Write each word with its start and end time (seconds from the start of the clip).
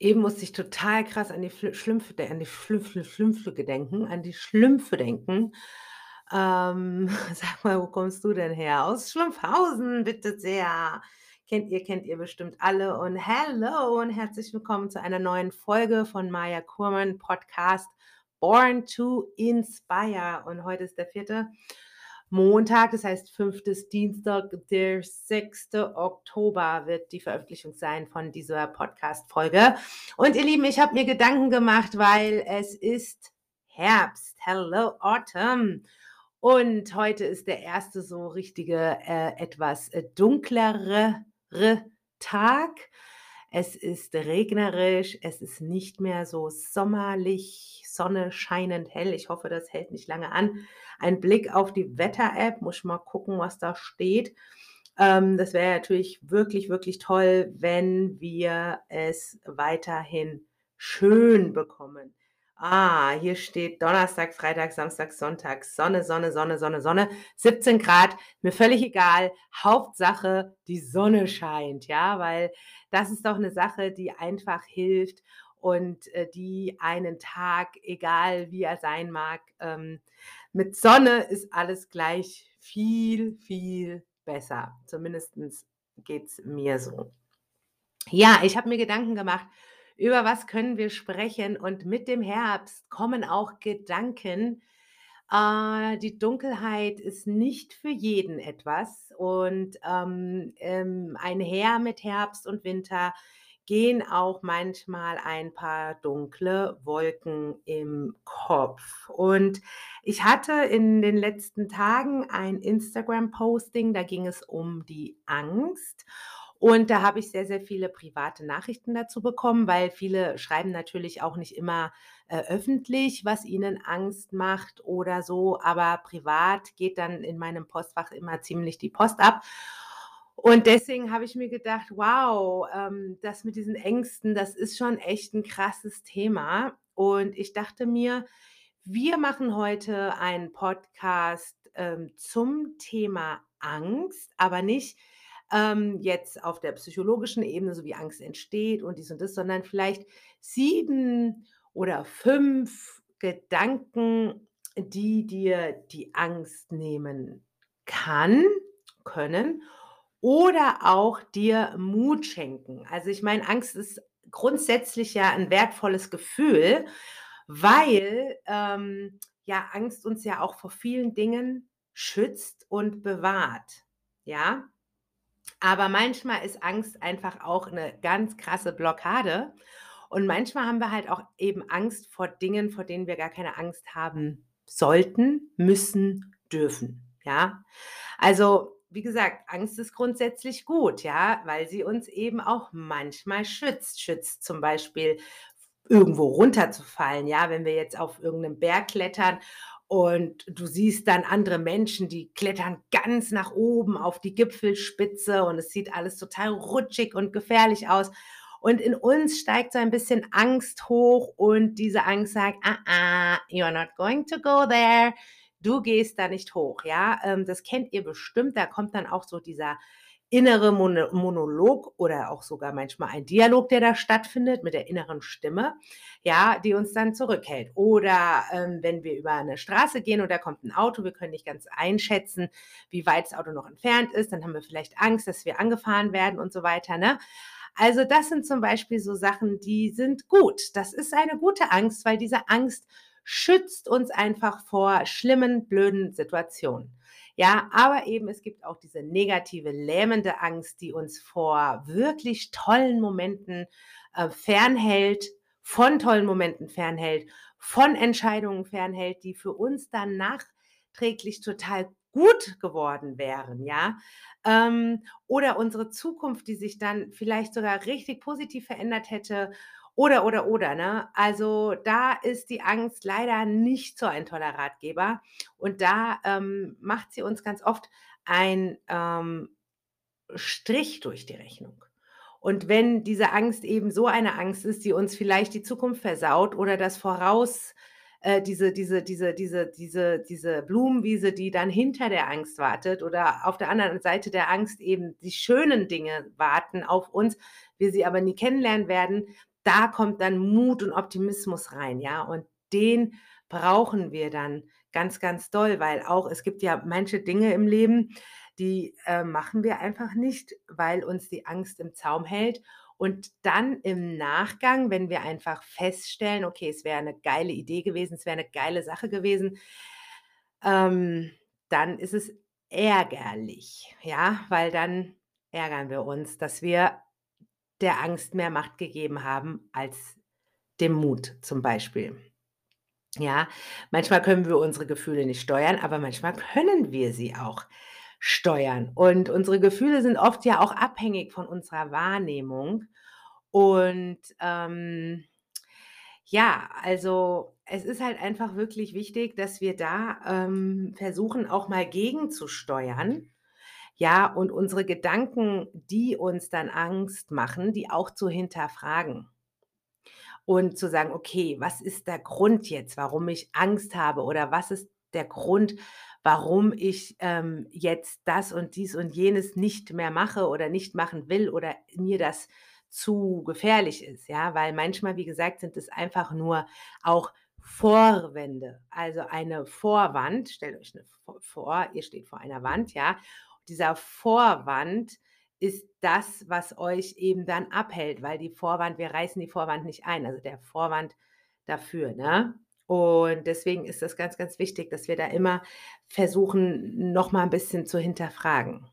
Eben 0.00 0.22
musste 0.22 0.44
ich 0.44 0.52
total 0.52 1.04
krass 1.04 1.30
an 1.30 1.42
die 1.42 1.50
Schlümpfe 1.50 2.14
an 2.30 2.38
die 2.38 2.46
Schlümpfe 2.46 3.04
Schlümpfe 3.04 3.52
gedenken 3.52 4.06
an 4.06 4.22
die 4.22 4.32
Schlümpfe 4.32 4.96
denken. 4.96 5.52
Ähm, 6.32 7.08
sag 7.34 7.62
mal, 7.64 7.78
wo 7.80 7.86
kommst 7.86 8.24
du 8.24 8.32
denn 8.32 8.54
her? 8.54 8.86
Aus 8.86 9.10
Schlumpfhausen, 9.10 10.04
bitte 10.04 10.38
sehr. 10.38 11.02
Kennt 11.46 11.70
ihr 11.70 11.84
kennt 11.84 12.06
ihr 12.06 12.16
bestimmt 12.16 12.56
alle 12.60 12.98
und 12.98 13.16
hello 13.16 14.00
und 14.00 14.08
herzlich 14.08 14.54
willkommen 14.54 14.88
zu 14.88 15.02
einer 15.02 15.18
neuen 15.18 15.52
Folge 15.52 16.06
von 16.06 16.30
Maja 16.30 16.62
Kurmann 16.62 17.18
Podcast 17.18 17.88
Born 18.38 18.86
to 18.86 19.30
Inspire 19.36 20.44
und 20.46 20.64
heute 20.64 20.84
ist 20.84 20.96
der 20.96 21.08
vierte 21.08 21.48
Montag, 22.32 22.92
das 22.92 23.02
heißt 23.02 23.30
fünftes 23.34 23.88
Dienstag, 23.88 24.50
der 24.70 25.02
6. 25.02 25.74
Oktober 25.74 26.84
wird 26.86 27.10
die 27.10 27.18
Veröffentlichung 27.18 27.74
sein 27.74 28.06
von 28.06 28.30
dieser 28.30 28.68
Podcast-Folge. 28.68 29.74
Und 30.16 30.36
ihr 30.36 30.44
Lieben, 30.44 30.64
ich 30.64 30.78
habe 30.78 30.94
mir 30.94 31.04
Gedanken 31.04 31.50
gemacht, 31.50 31.98
weil 31.98 32.44
es 32.46 32.76
ist 32.76 33.32
Herbst. 33.66 34.36
Hello, 34.44 34.92
Autumn. 35.00 35.84
Und 36.38 36.94
heute 36.94 37.24
ist 37.24 37.48
der 37.48 37.64
erste 37.64 38.00
so 38.00 38.28
richtige, 38.28 38.98
äh, 39.04 39.36
etwas 39.42 39.88
äh, 39.88 40.04
dunklere 40.14 41.24
Tag. 42.20 42.78
Es 43.50 43.74
ist 43.74 44.14
regnerisch, 44.14 45.18
es 45.22 45.42
ist 45.42 45.60
nicht 45.60 46.00
mehr 46.00 46.24
so 46.24 46.50
sommerlich, 46.50 47.82
Sonne 47.84 48.30
scheinend 48.30 48.94
hell. 48.94 49.12
Ich 49.12 49.28
hoffe, 49.28 49.48
das 49.48 49.72
hält 49.72 49.90
nicht 49.90 50.06
lange 50.06 50.30
an. 50.30 50.66
Ein 51.00 51.20
Blick 51.20 51.52
auf 51.52 51.72
die 51.72 51.98
Wetter-App, 51.98 52.62
muss 52.62 52.76
ich 52.78 52.84
mal 52.84 52.98
gucken, 52.98 53.38
was 53.38 53.58
da 53.58 53.74
steht. 53.74 54.34
Ähm, 54.98 55.36
das 55.36 55.52
wäre 55.52 55.74
natürlich 55.74 56.20
wirklich, 56.22 56.68
wirklich 56.68 56.98
toll, 56.98 57.52
wenn 57.56 58.20
wir 58.20 58.80
es 58.88 59.40
weiterhin 59.44 60.46
schön 60.76 61.52
bekommen. 61.52 62.14
Ah, 62.62 63.12
hier 63.18 63.36
steht 63.36 63.80
Donnerstag, 63.80 64.34
Freitag, 64.34 64.72
Samstag, 64.74 65.14
Sonntag. 65.14 65.64
Sonne, 65.64 66.04
Sonne, 66.04 66.30
Sonne, 66.30 66.58
Sonne, 66.58 66.82
Sonne. 66.82 67.08
17 67.36 67.78
Grad. 67.78 68.14
Mir 68.42 68.52
völlig 68.52 68.82
egal. 68.82 69.32
Hauptsache, 69.54 70.54
die 70.68 70.78
Sonne 70.78 71.26
scheint. 71.26 71.86
Ja, 71.86 72.18
weil 72.18 72.52
das 72.90 73.10
ist 73.10 73.24
doch 73.24 73.36
eine 73.36 73.50
Sache, 73.50 73.92
die 73.92 74.12
einfach 74.12 74.62
hilft 74.66 75.22
und 75.60 76.06
äh, 76.12 76.28
die 76.34 76.76
einen 76.80 77.18
Tag, 77.18 77.78
egal 77.82 78.50
wie 78.50 78.64
er 78.64 78.76
sein 78.76 79.10
mag, 79.10 79.40
ähm, 79.58 80.02
mit 80.52 80.76
Sonne 80.76 81.22
ist 81.30 81.54
alles 81.54 81.88
gleich 81.88 82.46
viel, 82.58 83.38
viel 83.38 84.04
besser. 84.26 84.78
Zumindest 84.84 85.34
geht 86.04 86.26
es 86.26 86.42
mir 86.44 86.78
so. 86.78 87.10
Ja, 88.10 88.40
ich 88.42 88.58
habe 88.58 88.68
mir 88.68 88.76
Gedanken 88.76 89.14
gemacht, 89.14 89.46
über 90.00 90.24
was 90.24 90.46
können 90.46 90.78
wir 90.78 90.88
sprechen 90.88 91.58
und 91.58 91.84
mit 91.84 92.08
dem 92.08 92.22
Herbst 92.22 92.88
kommen 92.88 93.22
auch 93.22 93.60
Gedanken. 93.60 94.62
Äh, 95.30 95.98
die 95.98 96.18
Dunkelheit 96.18 97.00
ist 97.00 97.26
nicht 97.26 97.74
für 97.74 97.90
jeden 97.90 98.38
etwas 98.38 99.12
und 99.18 99.76
ähm, 99.86 100.54
ähm, 100.58 101.18
einher 101.20 101.78
mit 101.78 102.02
Herbst 102.02 102.46
und 102.46 102.64
Winter 102.64 103.12
gehen 103.66 104.02
auch 104.02 104.42
manchmal 104.42 105.18
ein 105.22 105.52
paar 105.52 105.96
dunkle 105.96 106.80
Wolken 106.82 107.60
im 107.66 108.16
Kopf. 108.24 109.08
Und 109.10 109.60
ich 110.02 110.24
hatte 110.24 110.52
in 110.64 111.02
den 111.02 111.18
letzten 111.18 111.68
Tagen 111.68 112.28
ein 112.30 112.58
Instagram-Posting, 112.58 113.92
da 113.92 114.02
ging 114.02 114.26
es 114.26 114.42
um 114.42 114.86
die 114.86 115.18
Angst. 115.26 116.06
Und 116.60 116.90
da 116.90 117.00
habe 117.00 117.20
ich 117.20 117.30
sehr, 117.30 117.46
sehr 117.46 117.62
viele 117.62 117.88
private 117.88 118.44
Nachrichten 118.44 118.94
dazu 118.94 119.22
bekommen, 119.22 119.66
weil 119.66 119.90
viele 119.90 120.36
schreiben 120.36 120.70
natürlich 120.70 121.22
auch 121.22 121.38
nicht 121.38 121.56
immer 121.56 121.90
äh, 122.28 122.42
öffentlich, 122.48 123.24
was 123.24 123.46
ihnen 123.46 123.82
Angst 123.82 124.34
macht 124.34 124.84
oder 124.84 125.22
so, 125.22 125.58
aber 125.62 126.02
privat 126.04 126.76
geht 126.76 126.98
dann 126.98 127.24
in 127.24 127.38
meinem 127.38 127.66
Postfach 127.66 128.12
immer 128.12 128.42
ziemlich 128.42 128.76
die 128.76 128.90
Post 128.90 129.20
ab. 129.20 129.42
Und 130.36 130.66
deswegen 130.66 131.10
habe 131.10 131.24
ich 131.24 131.34
mir 131.34 131.48
gedacht, 131.48 131.86
wow, 131.92 132.68
ähm, 132.74 133.18
das 133.22 133.42
mit 133.44 133.56
diesen 133.56 133.74
Ängsten, 133.74 134.34
das 134.34 134.54
ist 134.54 134.76
schon 134.76 134.98
echt 134.98 135.32
ein 135.32 135.42
krasses 135.42 136.02
Thema. 136.02 136.78
Und 136.94 137.38
ich 137.38 137.54
dachte 137.54 137.86
mir, 137.86 138.26
wir 138.84 139.16
machen 139.16 139.56
heute 139.56 140.14
einen 140.18 140.52
Podcast 140.52 141.56
ähm, 141.74 142.12
zum 142.16 142.76
Thema 142.78 143.40
Angst, 143.60 144.34
aber 144.36 144.60
nicht 144.60 144.98
ähm, 145.52 145.98
jetzt 146.00 146.42
auf 146.44 146.60
der 146.60 146.72
psychologischen 146.72 147.42
Ebene, 147.42 147.74
so 147.74 147.84
wie 147.84 147.94
Angst 147.94 148.20
entsteht 148.20 148.82
und 148.82 148.98
dies 148.98 149.10
und 149.10 149.20
das, 149.20 149.34
sondern 149.34 149.64
vielleicht 149.64 150.06
sieben 150.40 151.46
oder 151.72 152.04
fünf 152.04 153.02
Gedanken, 153.18 154.48
die 154.76 155.26
dir 155.26 155.72
die 155.90 156.14
Angst 156.14 156.72
nehmen 156.72 157.44
kann, 157.84 158.44
können 159.04 159.62
oder 160.20 160.78
auch 160.82 161.22
dir 161.22 161.74
Mut 161.78 162.26
schenken. 162.26 162.86
Also 162.90 163.10
ich 163.10 163.22
meine, 163.22 163.48
Angst 163.48 163.76
ist 163.76 164.00
grundsätzlich 164.30 165.14
ja 165.14 165.30
ein 165.30 165.50
wertvolles 165.50 166.10
Gefühl, 166.10 166.86
weil 167.46 168.38
ähm, 168.46 169.18
ja 169.44 169.68
Angst 169.72 170.06
uns 170.06 170.24
ja 170.24 170.40
auch 170.40 170.54
vor 170.54 170.70
vielen 170.70 171.14
Dingen 171.14 171.68
schützt 171.92 172.66
und 172.68 173.02
bewahrt. 173.02 173.84
Ja, 174.24 174.68
aber 175.60 175.88
manchmal 175.88 176.44
ist 176.44 176.62
Angst 176.62 177.02
einfach 177.02 177.44
auch 177.44 177.68
eine 177.68 177.94
ganz 178.02 178.36
krasse 178.36 178.72
Blockade. 178.72 179.52
Und 180.08 180.26
manchmal 180.26 180.66
haben 180.66 180.78
wir 180.78 180.90
halt 180.90 181.08
auch 181.08 181.22
eben 181.38 181.68
Angst 181.70 182.12
vor 182.12 182.26
Dingen, 182.26 182.70
vor 182.70 182.84
denen 182.84 183.06
wir 183.06 183.16
gar 183.16 183.30
keine 183.30 183.56
Angst 183.58 183.94
haben 183.94 184.46
sollten, 184.64 185.52
müssen, 185.56 186.34
dürfen. 186.50 187.02
Ja, 187.22 187.62
also 188.18 188.80
wie 188.88 189.02
gesagt, 189.02 189.44
Angst 189.46 189.78
ist 189.78 189.94
grundsätzlich 189.94 190.64
gut, 190.64 191.04
ja, 191.04 191.42
weil 191.44 191.68
sie 191.68 191.84
uns 191.84 192.08
eben 192.08 192.40
auch 192.40 192.70
manchmal 192.72 193.44
schützt. 193.44 194.02
Schützt 194.02 194.42
zum 194.42 194.60
Beispiel 194.60 195.18
irgendwo 195.88 196.24
runterzufallen, 196.24 197.26
ja, 197.26 197.50
wenn 197.50 197.64
wir 197.64 197.74
jetzt 197.74 197.98
auf 197.98 198.20
irgendeinem 198.22 198.58
Berg 198.58 198.88
klettern 198.88 199.38
und 199.90 200.44
du 200.46 200.66
siehst 200.66 201.08
dann 201.08 201.24
andere 201.24 201.58
Menschen, 201.58 202.08
die 202.08 202.30
klettern 202.34 202.80
ganz 202.92 203.32
nach 203.32 203.50
oben 203.50 203.96
auf 203.96 204.20
die 204.20 204.36
Gipfelspitze 204.36 205.42
und 205.42 205.58
es 205.58 205.70
sieht 205.70 205.92
alles 205.92 206.16
total 206.16 206.50
rutschig 206.50 207.16
und 207.16 207.32
gefährlich 207.32 207.88
aus. 207.88 208.12
Und 208.60 208.80
in 208.80 208.94
uns 208.94 209.40
steigt 209.40 209.72
so 209.72 209.80
ein 209.80 209.90
bisschen 209.90 210.28
Angst 210.30 210.88
hoch 210.88 211.32
und 211.36 211.74
diese 211.74 212.04
Angst 212.04 212.34
sagt, 212.34 212.58
ah, 212.62 212.78
ah, 212.86 213.38
you're 213.50 213.72
not 213.72 213.88
going 213.96 214.26
to 214.26 214.36
go 214.36 214.64
there 214.64 215.12
du 215.60 215.82
gehst 215.82 216.18
da 216.18 216.28
nicht 216.28 216.54
hoch, 216.54 216.84
ja. 216.84 217.20
Ähm, 217.24 217.44
das 217.44 217.62
kennt 217.62 217.92
ihr 217.92 218.02
bestimmt, 218.02 218.56
da 218.56 218.66
kommt 218.66 218.94
dann 218.94 219.06
auch 219.06 219.24
so 219.24 219.40
dieser 219.40 219.78
innere 220.30 220.72
Monolog 220.72 221.92
oder 221.96 222.30
auch 222.30 222.42
sogar 222.42 222.72
manchmal 222.72 223.10
ein 223.10 223.26
Dialog, 223.26 223.68
der 223.68 223.80
da 223.80 223.94
stattfindet 223.96 224.62
mit 224.62 224.74
der 224.74 224.88
inneren 224.88 225.22
Stimme, 225.22 225.74
ja, 226.22 226.58
die 226.64 226.74
uns 226.74 226.92
dann 226.92 227.14
zurückhält. 227.14 227.72
Oder 227.74 228.44
ähm, 228.52 228.78
wenn 228.80 229.02
wir 229.02 229.18
über 229.18 229.32
eine 229.32 229.58
Straße 229.58 230.02
gehen 230.02 230.20
und 230.20 230.30
da 230.30 230.38
kommt 230.38 230.62
ein 230.62 230.72
Auto, 230.72 231.02
wir 231.02 231.12
können 231.12 231.32
nicht 231.32 231.44
ganz 231.46 231.66
einschätzen, 231.70 232.48
wie 232.90 233.04
weit 233.06 233.26
das 233.26 233.34
Auto 233.34 233.50
noch 233.50 233.66
entfernt 233.66 234.12
ist, 234.14 234.32
dann 234.32 234.44
haben 234.44 234.54
wir 234.54 234.62
vielleicht 234.62 234.94
Angst, 234.98 235.26
dass 235.26 235.44
wir 235.44 235.58
angefahren 235.58 236.12
werden 236.12 236.38
und 236.38 236.52
so 236.52 236.62
weiter, 236.62 236.96
ne? 236.96 237.18
Also 237.76 238.04
das 238.04 238.28
sind 238.28 238.46
zum 238.46 238.60
Beispiel 238.60 238.98
so 239.00 239.14
Sachen, 239.14 239.60
die 239.60 239.90
sind 239.90 240.28
gut. 240.28 240.60
Das 240.74 240.92
ist 240.92 241.14
eine 241.14 241.38
gute 241.38 241.70
Angst, 241.70 242.04
weil 242.04 242.18
diese 242.18 242.48
Angst 242.48 242.86
schützt 243.24 243.88
uns 243.88 244.10
einfach 244.10 244.64
vor 244.66 245.06
schlimmen, 245.06 245.66
blöden 245.66 246.12
Situationen. 246.12 246.90
Ja, 247.40 247.70
aber 247.72 248.06
eben 248.06 248.28
es 248.28 248.42
gibt 248.42 248.66
auch 248.66 248.76
diese 248.78 249.02
negative, 249.02 249.70
lähmende 249.70 250.42
Angst, 250.42 250.82
die 250.82 250.92
uns 250.92 251.18
vor 251.18 251.84
wirklich 251.86 252.50
tollen 252.50 253.00
Momenten 253.00 253.64
äh, 254.14 254.28
fernhält, 254.28 255.24
von 255.62 255.98
tollen 255.98 256.26
Momenten 256.26 256.68
fernhält, 256.68 257.30
von 257.56 257.96
Entscheidungen 257.96 258.66
fernhält, 258.66 259.24
die 259.24 259.32
für 259.32 259.54
uns 259.54 259.88
dann 259.88 260.18
nachträglich 260.18 261.40
total 261.40 261.88
gut 262.12 262.60
geworden 262.60 263.16
wären, 263.16 263.64
ja, 263.64 263.96
ähm, 264.44 265.02
oder 265.26 265.58
unsere 265.58 265.88
Zukunft, 265.88 266.46
die 266.46 266.56
sich 266.56 266.76
dann 266.76 267.10
vielleicht 267.10 267.54
sogar 267.54 267.86
richtig 267.86 268.20
positiv 268.20 268.66
verändert 268.66 269.10
hätte 269.10 269.52
oder, 270.00 270.24
oder, 270.24 270.46
oder, 270.46 270.74
ne? 270.74 271.10
Also 271.12 271.74
da 271.74 272.14
ist 272.14 272.48
die 272.48 272.62
Angst 272.62 273.04
leider 273.04 273.44
nicht 273.44 273.98
so 273.98 274.06
ein 274.06 274.24
toller 274.24 274.48
Ratgeber. 274.48 275.20
Und 275.58 275.82
da 275.82 276.18
ähm, 276.24 276.78
macht 276.80 277.12
sie 277.12 277.20
uns 277.20 277.44
ganz 277.44 277.62
oft 277.62 277.90
ein 278.24 278.78
ähm, 278.88 279.50
Strich 280.34 281.00
durch 281.00 281.26
die 281.26 281.34
Rechnung. 281.34 281.84
Und 282.40 282.66
wenn 282.66 283.04
diese 283.04 283.32
Angst 283.32 283.62
eben 283.62 283.90
so 283.90 284.06
eine 284.06 284.38
Angst 284.38 284.64
ist, 284.64 284.86
die 284.86 284.94
uns 284.94 285.14
vielleicht 285.14 285.52
die 285.52 285.62
Zukunft 285.62 286.00
versaut 286.00 286.54
oder 286.54 286.78
das 286.78 286.96
Voraus, 286.96 287.74
äh, 288.22 288.40
diese, 288.40 288.72
diese, 288.72 289.02
diese, 289.02 289.34
diese, 289.34 289.66
diese, 289.66 290.20
diese 290.20 290.62
Blumenwiese, 290.62 291.32
die 291.32 291.50
dann 291.50 291.68
hinter 291.68 292.08
der 292.08 292.30
Angst 292.30 292.56
wartet 292.56 293.02
oder 293.02 293.46
auf 293.46 293.58
der 293.58 293.68
anderen 293.68 294.00
Seite 294.00 294.30
der 294.30 294.50
Angst 294.50 294.80
eben 294.80 295.18
die 295.20 295.30
schönen 295.30 295.88
Dinge 295.88 296.30
warten 296.38 296.84
auf 296.84 297.10
uns, 297.10 297.36
wir 297.76 297.92
sie 297.92 298.06
aber 298.06 298.22
nie 298.22 298.34
kennenlernen 298.34 298.88
werden, 298.88 299.28
da 299.70 299.88
kommt 299.88 300.20
dann 300.20 300.38
Mut 300.38 300.82
und 300.82 300.92
Optimismus 300.92 301.72
rein, 301.72 302.00
ja? 302.00 302.22
Und 302.22 302.46
den 302.72 303.14
brauchen 303.48 304.12
wir 304.12 304.30
dann 304.30 304.64
ganz, 304.92 305.20
ganz 305.20 305.50
doll, 305.50 305.80
weil 305.80 306.02
auch 306.04 306.30
es 306.30 306.42
gibt 306.42 306.62
ja 306.62 306.82
manche 306.86 307.20
Dinge 307.20 307.52
im 307.54 307.66
Leben, 307.66 308.10
die, 308.58 308.96
äh, 309.06 309.24
machen 309.24 309.62
wir 309.64 309.80
einfach 309.80 310.14
nicht, 310.14 310.54
weil 310.68 311.04
uns 311.04 311.28
die 311.30 311.46
Angst 311.46 311.80
im 311.80 311.94
Zaum 311.94 312.24
hält. 312.24 312.62
Und 312.96 313.30
dann 313.42 313.80
im 313.82 314.16
Nachgang, 314.18 314.90
wenn 314.90 315.08
wir 315.10 315.22
einfach 315.22 315.62
feststellen: 315.64 316.44
„Okay, 316.44 316.68
es 316.70 316.84
wäre 316.84 317.02
'ne 317.02 317.14
geile 317.22 317.52
Idee 317.52 317.82
gewesen, 317.82 318.14
es 318.14 318.26
wäre 318.26 318.36
'ne 318.38 318.46
geile 318.52 318.82
Sache 318.82 319.08
gewesen“, 319.08 319.58
ähm, 320.64 321.32
dann 321.70 321.98
ist 321.98 322.14
es 322.14 322.32
ärgerlich, 322.70 323.94
ja, 324.02 324.40
weil 324.50 324.70
dann 324.72 325.14
ärgern 325.52 325.90
wir 325.90 326.04
uns, 326.04 326.38
dass 326.38 326.62
wir 326.62 326.98
der 327.80 328.02
Angst 328.02 328.34
mehr 328.34 328.50
Macht 328.50 328.78
gegeben 328.78 329.24
haben 329.24 329.68
als 329.72 329.96
dem 330.80 330.92
Mut 330.92 331.36
zum 331.42 331.62
Beispiel. 331.62 332.16
Ja, 333.18 333.48
manchmal 333.90 334.22
können 334.22 334.46
wir 334.46 334.56
unsere 334.58 334.86
Gefühle 334.86 335.26
nicht 335.26 335.40
steuern, 335.40 335.78
aber 335.80 335.98
manchmal 335.98 336.32
können 336.34 336.92
wir 336.92 337.12
sie 337.12 337.34
auch 337.34 337.64
steuern. 338.20 338.92
Und 338.94 339.30
unsere 339.30 339.58
Gefühle 339.58 340.02
sind 340.02 340.16
oft 340.16 340.44
ja 340.44 340.60
auch 340.60 340.72
abhängig 340.72 341.32
von 341.32 341.46
unserer 341.46 341.90
Wahrnehmung. 341.90 342.84
Und, 343.50 344.18
ähm, 344.40 345.24
ja, 346.24 346.68
also, 346.82 347.56
es 347.64 347.84
ist 347.84 348.00
halt 348.00 348.20
einfach 348.22 348.54
wirklich 348.54 348.94
wichtig, 348.94 349.36
dass 349.36 349.60
wir 349.60 349.74
da, 349.76 350.18
ähm, 350.26 350.94
versuchen, 350.96 351.46
auch 351.48 351.68
mal 351.68 351.86
gegenzusteuern, 351.88 353.32
ja, 354.00 354.26
und 354.32 354.50
unsere 354.50 354.84
Gedanken, 354.86 355.68
die 355.74 356.16
uns 356.16 356.50
dann 356.50 356.70
Angst 356.70 357.30
machen, 357.32 357.74
die 357.74 357.90
auch 357.90 358.10
zu 358.10 358.28
hinterfragen. 358.30 359.28
Und 360.48 360.78
zu 360.78 360.88
sagen: 360.88 361.12
„Okay, 361.12 361.56
was 361.60 361.80
ist 361.80 362.06
der 362.06 362.18
Grund 362.18 362.68
jetzt, 362.70 362.96
warum 362.96 363.28
ich 363.28 363.50
Angst 363.52 363.94
habe 363.94 364.22
oder 364.22 364.50
was 364.50 364.70
ist 364.70 364.88
der 365.12 365.24
Grund, 365.24 365.74
warum 366.22 366.72
ich, 366.72 367.16
ähm, 367.20 367.66
jetzt 367.70 368.20
das 368.24 368.52
und 368.52 368.76
dies 368.76 368.94
und 368.94 369.14
jenes 369.14 369.56
nicht 369.56 369.92
mehr 369.92 370.10
mache 370.10 370.46
oder 370.48 370.68
nicht 370.68 370.94
machen 370.94 371.28
will 371.28 371.48
oder 371.50 371.74
mir 371.94 372.18
das 372.18 372.48
zu 372.88 373.42
gefährlich 373.44 374.04
ist“, 374.04 374.28
ja? 374.28 374.54
Weil 374.54 374.72
manchmal, 374.72 375.16
wie 375.16 375.24
gesagt, 375.24 375.60
sind 375.60 375.76
es 375.76 375.88
einfach 375.90 376.32
nur 376.32 376.66
auch 377.02 377.32
Vorwände. 377.60 378.80
Also, 378.90 379.20
eine 379.20 379.66
Vorwand 379.66 380.48
stellt 380.48 380.78
euch 380.80 380.94
'ne 380.94 381.04
v 381.04 381.36
vor, 381.40 381.88
ihr 381.94 382.02
steht 382.02 382.28
vor 382.28 382.40
einer 382.40 382.62
Wand, 382.62 382.94
ja? 382.94 383.16
Dieser 383.70 383.96
Vorwand 383.96 385.14
ist 385.60 385.86
das, 386.02 386.46
was 386.48 386.78
euch 386.78 387.14
eben 387.18 387.46
dann 387.46 387.68
abhält, 387.72 388.22
weil 388.22 388.38
die 388.38 388.50
Vorwand 388.50 388.98
wir 388.98 389.12
reißen 389.12 389.40
die 389.40 389.48
Vorwand 389.48 389.84
nicht 389.86 390.06
ein, 390.06 390.26
also 390.26 390.40
der 390.40 390.58
Vorwand 390.60 391.16
dafür, 391.66 392.12
ne? 392.14 392.54
Und 392.86 393.46
deswegen 393.46 393.84
ist 393.86 394.02
das 394.02 394.16
ganz, 394.16 394.36
ganz 394.38 394.58
wichtig, 394.58 394.90
dass 394.90 395.08
wir 395.08 395.16
da 395.16 395.26
immer 395.28 395.62
versuchen, 396.08 397.12
noch 397.12 397.32
mal 397.32 397.44
'n 397.44 397.50
bisschen 397.50 397.86
zu 397.86 397.98
hinterfragen. 398.00 398.90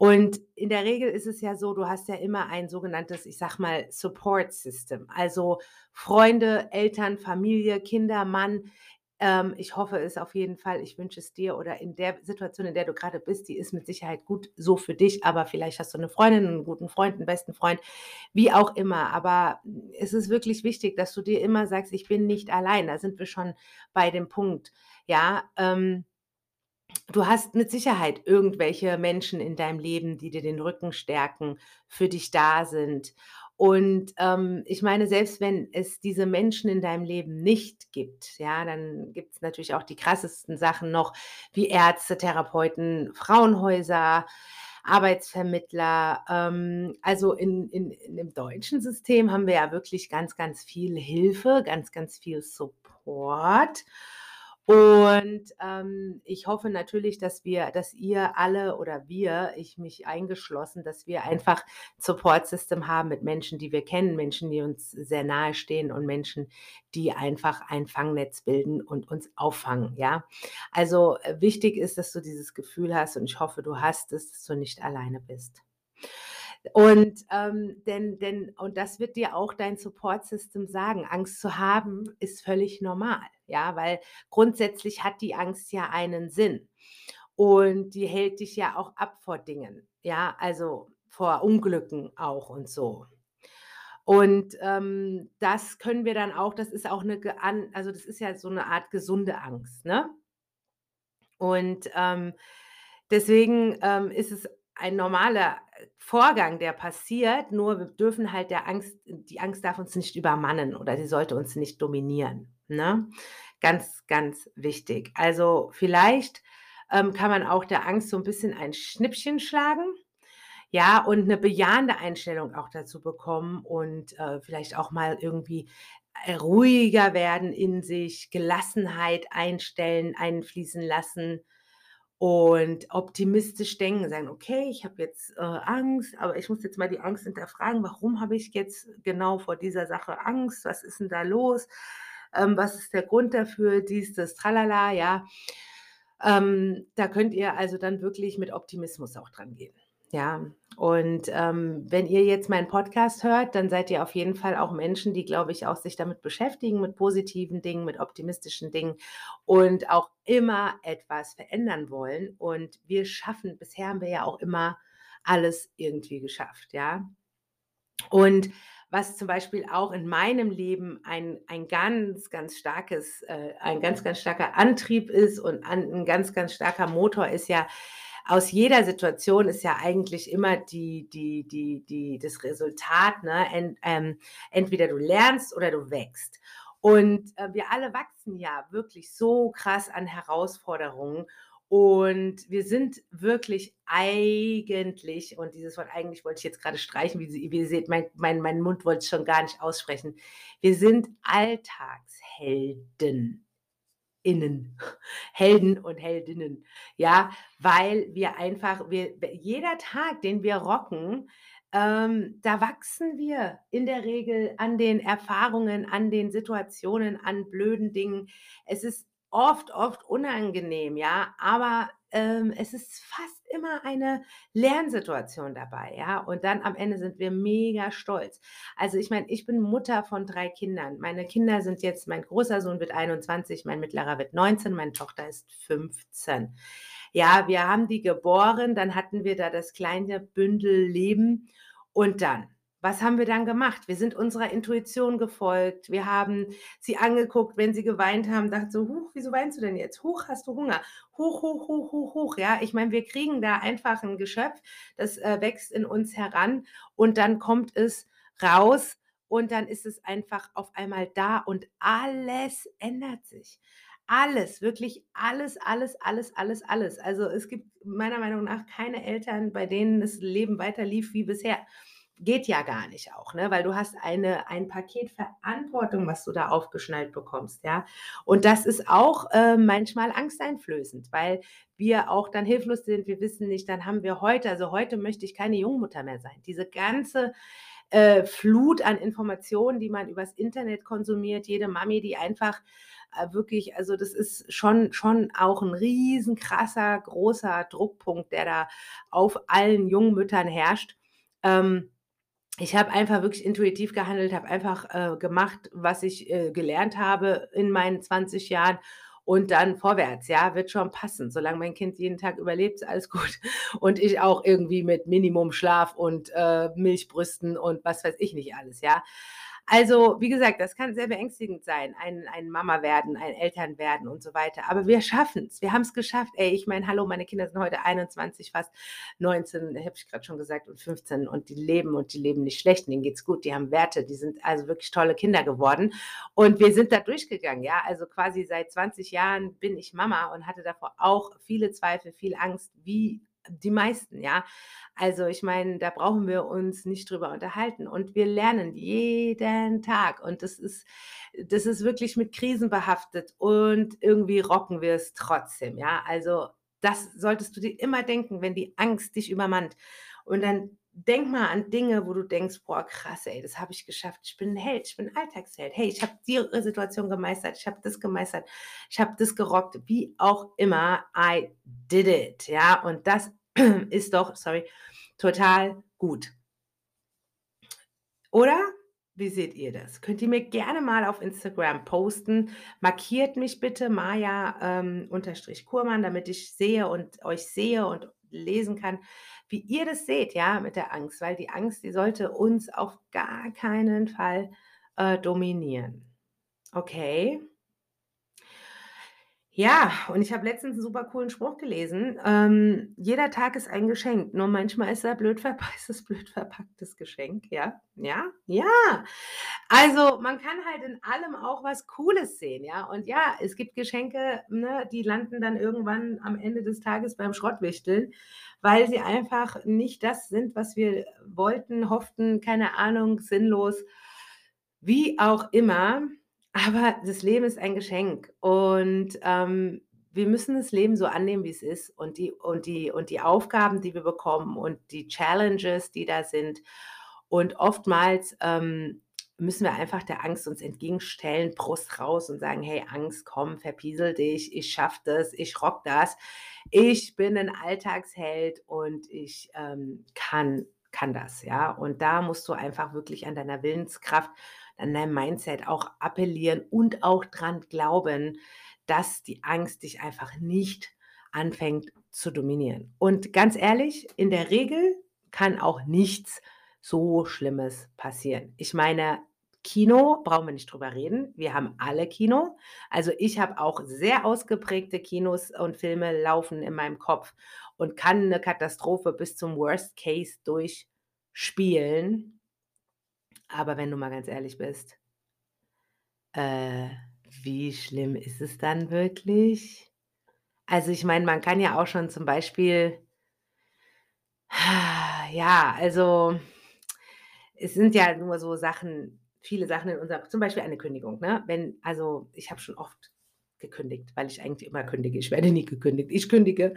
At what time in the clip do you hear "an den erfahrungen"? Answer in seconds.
214.56-215.84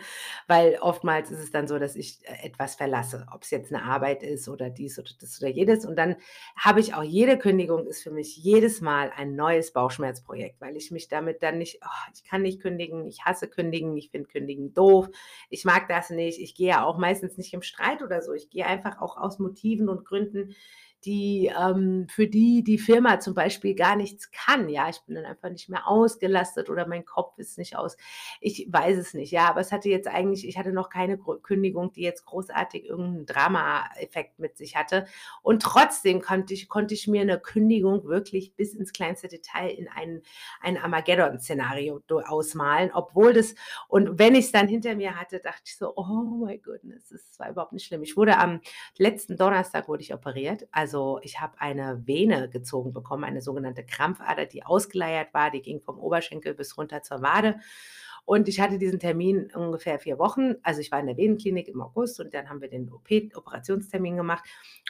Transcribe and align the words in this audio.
weil 0.47 0.77
oftmals 0.81 1.31
ist 1.31 1.39
es 1.39 1.51
dann 1.51 1.67
so, 1.67 1.79
dass 1.79 1.95
ich 1.95 2.19
äh, 2.23 2.45
etwas 2.45 2.75
verlasse, 2.75 3.25
ob 3.33 3.43
es 3.43 3.51
jetzt 3.51 3.73
eine 3.73 3.83
Arbeit 3.83 4.23
ist 4.23 4.47
oder 4.47 4.69
dies 4.69 4.99
oder 4.99 5.11
das 5.19 5.41
oder 5.41 5.49
jedes. 5.49 5.85
Und 5.85 5.95
dann 5.95 6.15
habe 6.55 6.79
ich 6.79 6.93
auch 6.93 7.03
jede 7.03 7.37
Kündigung 7.37 7.87
ist 7.87 8.03
für 8.03 8.11
mich 8.11 8.37
jedes 8.37 8.81
Mal 8.81 9.11
ein 9.15 9.35
neues 9.35 9.73
Bauchschmerzprojekt, 9.73 10.59
weil 10.61 10.75
ich 10.77 10.91
mich 10.91 11.07
damit 11.07 11.43
dann 11.43 11.57
nicht 11.57 11.79
oh, 11.83 12.11
ich 12.13 12.23
kann 12.23 12.41
nicht 12.41 12.61
kündigen, 12.61 13.05
ich 13.07 13.23
hasse 13.25 13.47
kündigen, 13.47 13.95
ich 13.97 14.09
finde 14.11 14.27
Kündigen 14.27 14.73
doof, 14.73 15.09
ich 15.49 15.65
mag 15.65 15.87
das 15.87 16.09
nicht. 16.09 16.39
Ich 16.39 16.55
gehe 16.55 16.69
ja 16.69 16.85
auch 16.85 16.97
meistens 16.97 17.37
nicht 17.37 17.53
im 17.53 17.61
Streit 17.61 18.01
oder 18.01 18.21
so. 18.21 18.33
Ich 18.33 18.49
gehe 18.49 18.65
einfach 18.65 19.01
auch 19.01 19.17
aus 19.17 19.39
Motiven 19.39 19.89
und 19.89 20.05
Gründen, 20.05 20.55
die 21.05 21.51
ähm, 21.59 22.07
für 22.09 22.27
die 22.27 22.63
die 22.63 22.77
Firma 22.77 23.19
zum 23.19 23.33
Beispiel 23.33 23.75
gar 23.75 23.95
nichts 23.95 24.31
kann, 24.31 24.69
ja. 24.69 24.89
Ich 24.89 25.01
bin 25.05 25.15
dann 25.15 25.25
einfach 25.25 25.49
nicht 25.49 25.69
mehr 25.69 25.87
ausgelastet 25.87 26.69
oder 26.69 26.87
mein 26.87 27.05
Kopf 27.05 27.37
ist 27.37 27.57
nicht 27.57 27.75
aus 27.77 27.97
ich 28.39 28.67
weiß 28.71 28.97
es 28.97 29.13
nicht, 29.13 29.31
ja, 29.31 29.49
aber 29.49 29.61
es 29.61 29.71
hatte 29.71 29.89
jetzt 29.89 30.07
eigentlich 30.07 30.47
ich 30.47 30.57
hatte 30.57 30.71
noch 30.73 30.89
keine 30.89 31.17
Kündigung, 31.17 31.91
die 31.93 32.01
jetzt 32.01 32.25
großartig 32.25 32.85
irgendeinen 32.85 33.25
Dramaeffekt 33.25 34.39
mit 34.39 34.57
sich 34.57 34.75
hatte. 34.75 35.05
Und 35.41 35.61
trotzdem 35.63 36.21
konnte 36.21 36.53
ich 36.53 36.69
konnte 36.69 36.93
ich 36.93 37.07
mir 37.07 37.21
eine 37.21 37.39
Kündigung 37.39 38.03
wirklich 38.05 38.55
bis 38.55 38.73
ins 38.73 38.93
kleinste 38.93 39.27
Detail 39.27 39.69
in 39.69 39.87
ein 39.87 40.21
ein 40.61 40.77
Armageddon-Szenario 40.77 41.99
do 42.07 42.19
ausmalen, 42.19 42.91
obwohl 42.93 43.33
das 43.33 43.55
und 43.87 44.19
wenn 44.19 44.35
ich's 44.35 44.51
dann 44.51 44.67
hinter 44.67 44.95
mir 44.95 45.15
hatte, 45.19 45.39
dachte 45.39 45.61
ich 45.65 45.77
so: 45.77 45.93
„Oh 45.95 46.45
my 46.45 46.57
goodness, 46.59 47.09
das 47.09 47.39
war 47.39 47.49
überhaupt 47.49 47.73
nicht 47.73 47.85
schlimm.“ 47.85 48.03
Ich 48.03 48.17
wurde 48.17 48.37
am 48.37 48.61
letzten 48.97 49.37
Donnerstag 49.37 49.87
wurde 49.87 50.03
ich 50.03 50.13
operiert. 50.13 50.67
Also, 50.71 50.90
ich 51.21 51.39
habe 51.39 51.59
eine 51.59 52.05
Vene 52.05 52.49
gezogen 52.49 52.93
bekommen, 52.93 53.23
eine 53.23 53.41
sogenannte 53.41 53.85
Krampfader, 53.85 54.45
die 54.45 54.63
ausgeleiert 54.63 55.33
war. 55.33 55.51
Die 55.51 55.61
ging 55.61 55.81
vom 55.81 55.99
Oberschenkel 55.99 56.53
bis 56.53 56.77
runter 56.77 57.01
zur 57.03 57.21
Wade. 57.21 57.59
Und 58.23 58.47
ich 58.47 58.59
hatte 58.61 58.77
diesen 58.77 58.99
Termin 58.99 59.51
ungefähr 59.53 59.99
4 59.99 60.19
Wochen. 60.19 60.55
Also, 60.63 60.79
ich 60.79 60.91
war 60.91 60.99
in 60.99 61.07
der 61.07 61.17
Venenklinik 61.17 61.67
im 61.67 61.81
August 61.81 62.19
und 62.19 62.33
dann 62.33 62.49
haben 62.49 62.61
wir 62.61 62.69
den 62.69 62.91
OP 62.91 63.09
Operationstermin 63.35 64.15
gemacht. 64.15 64.43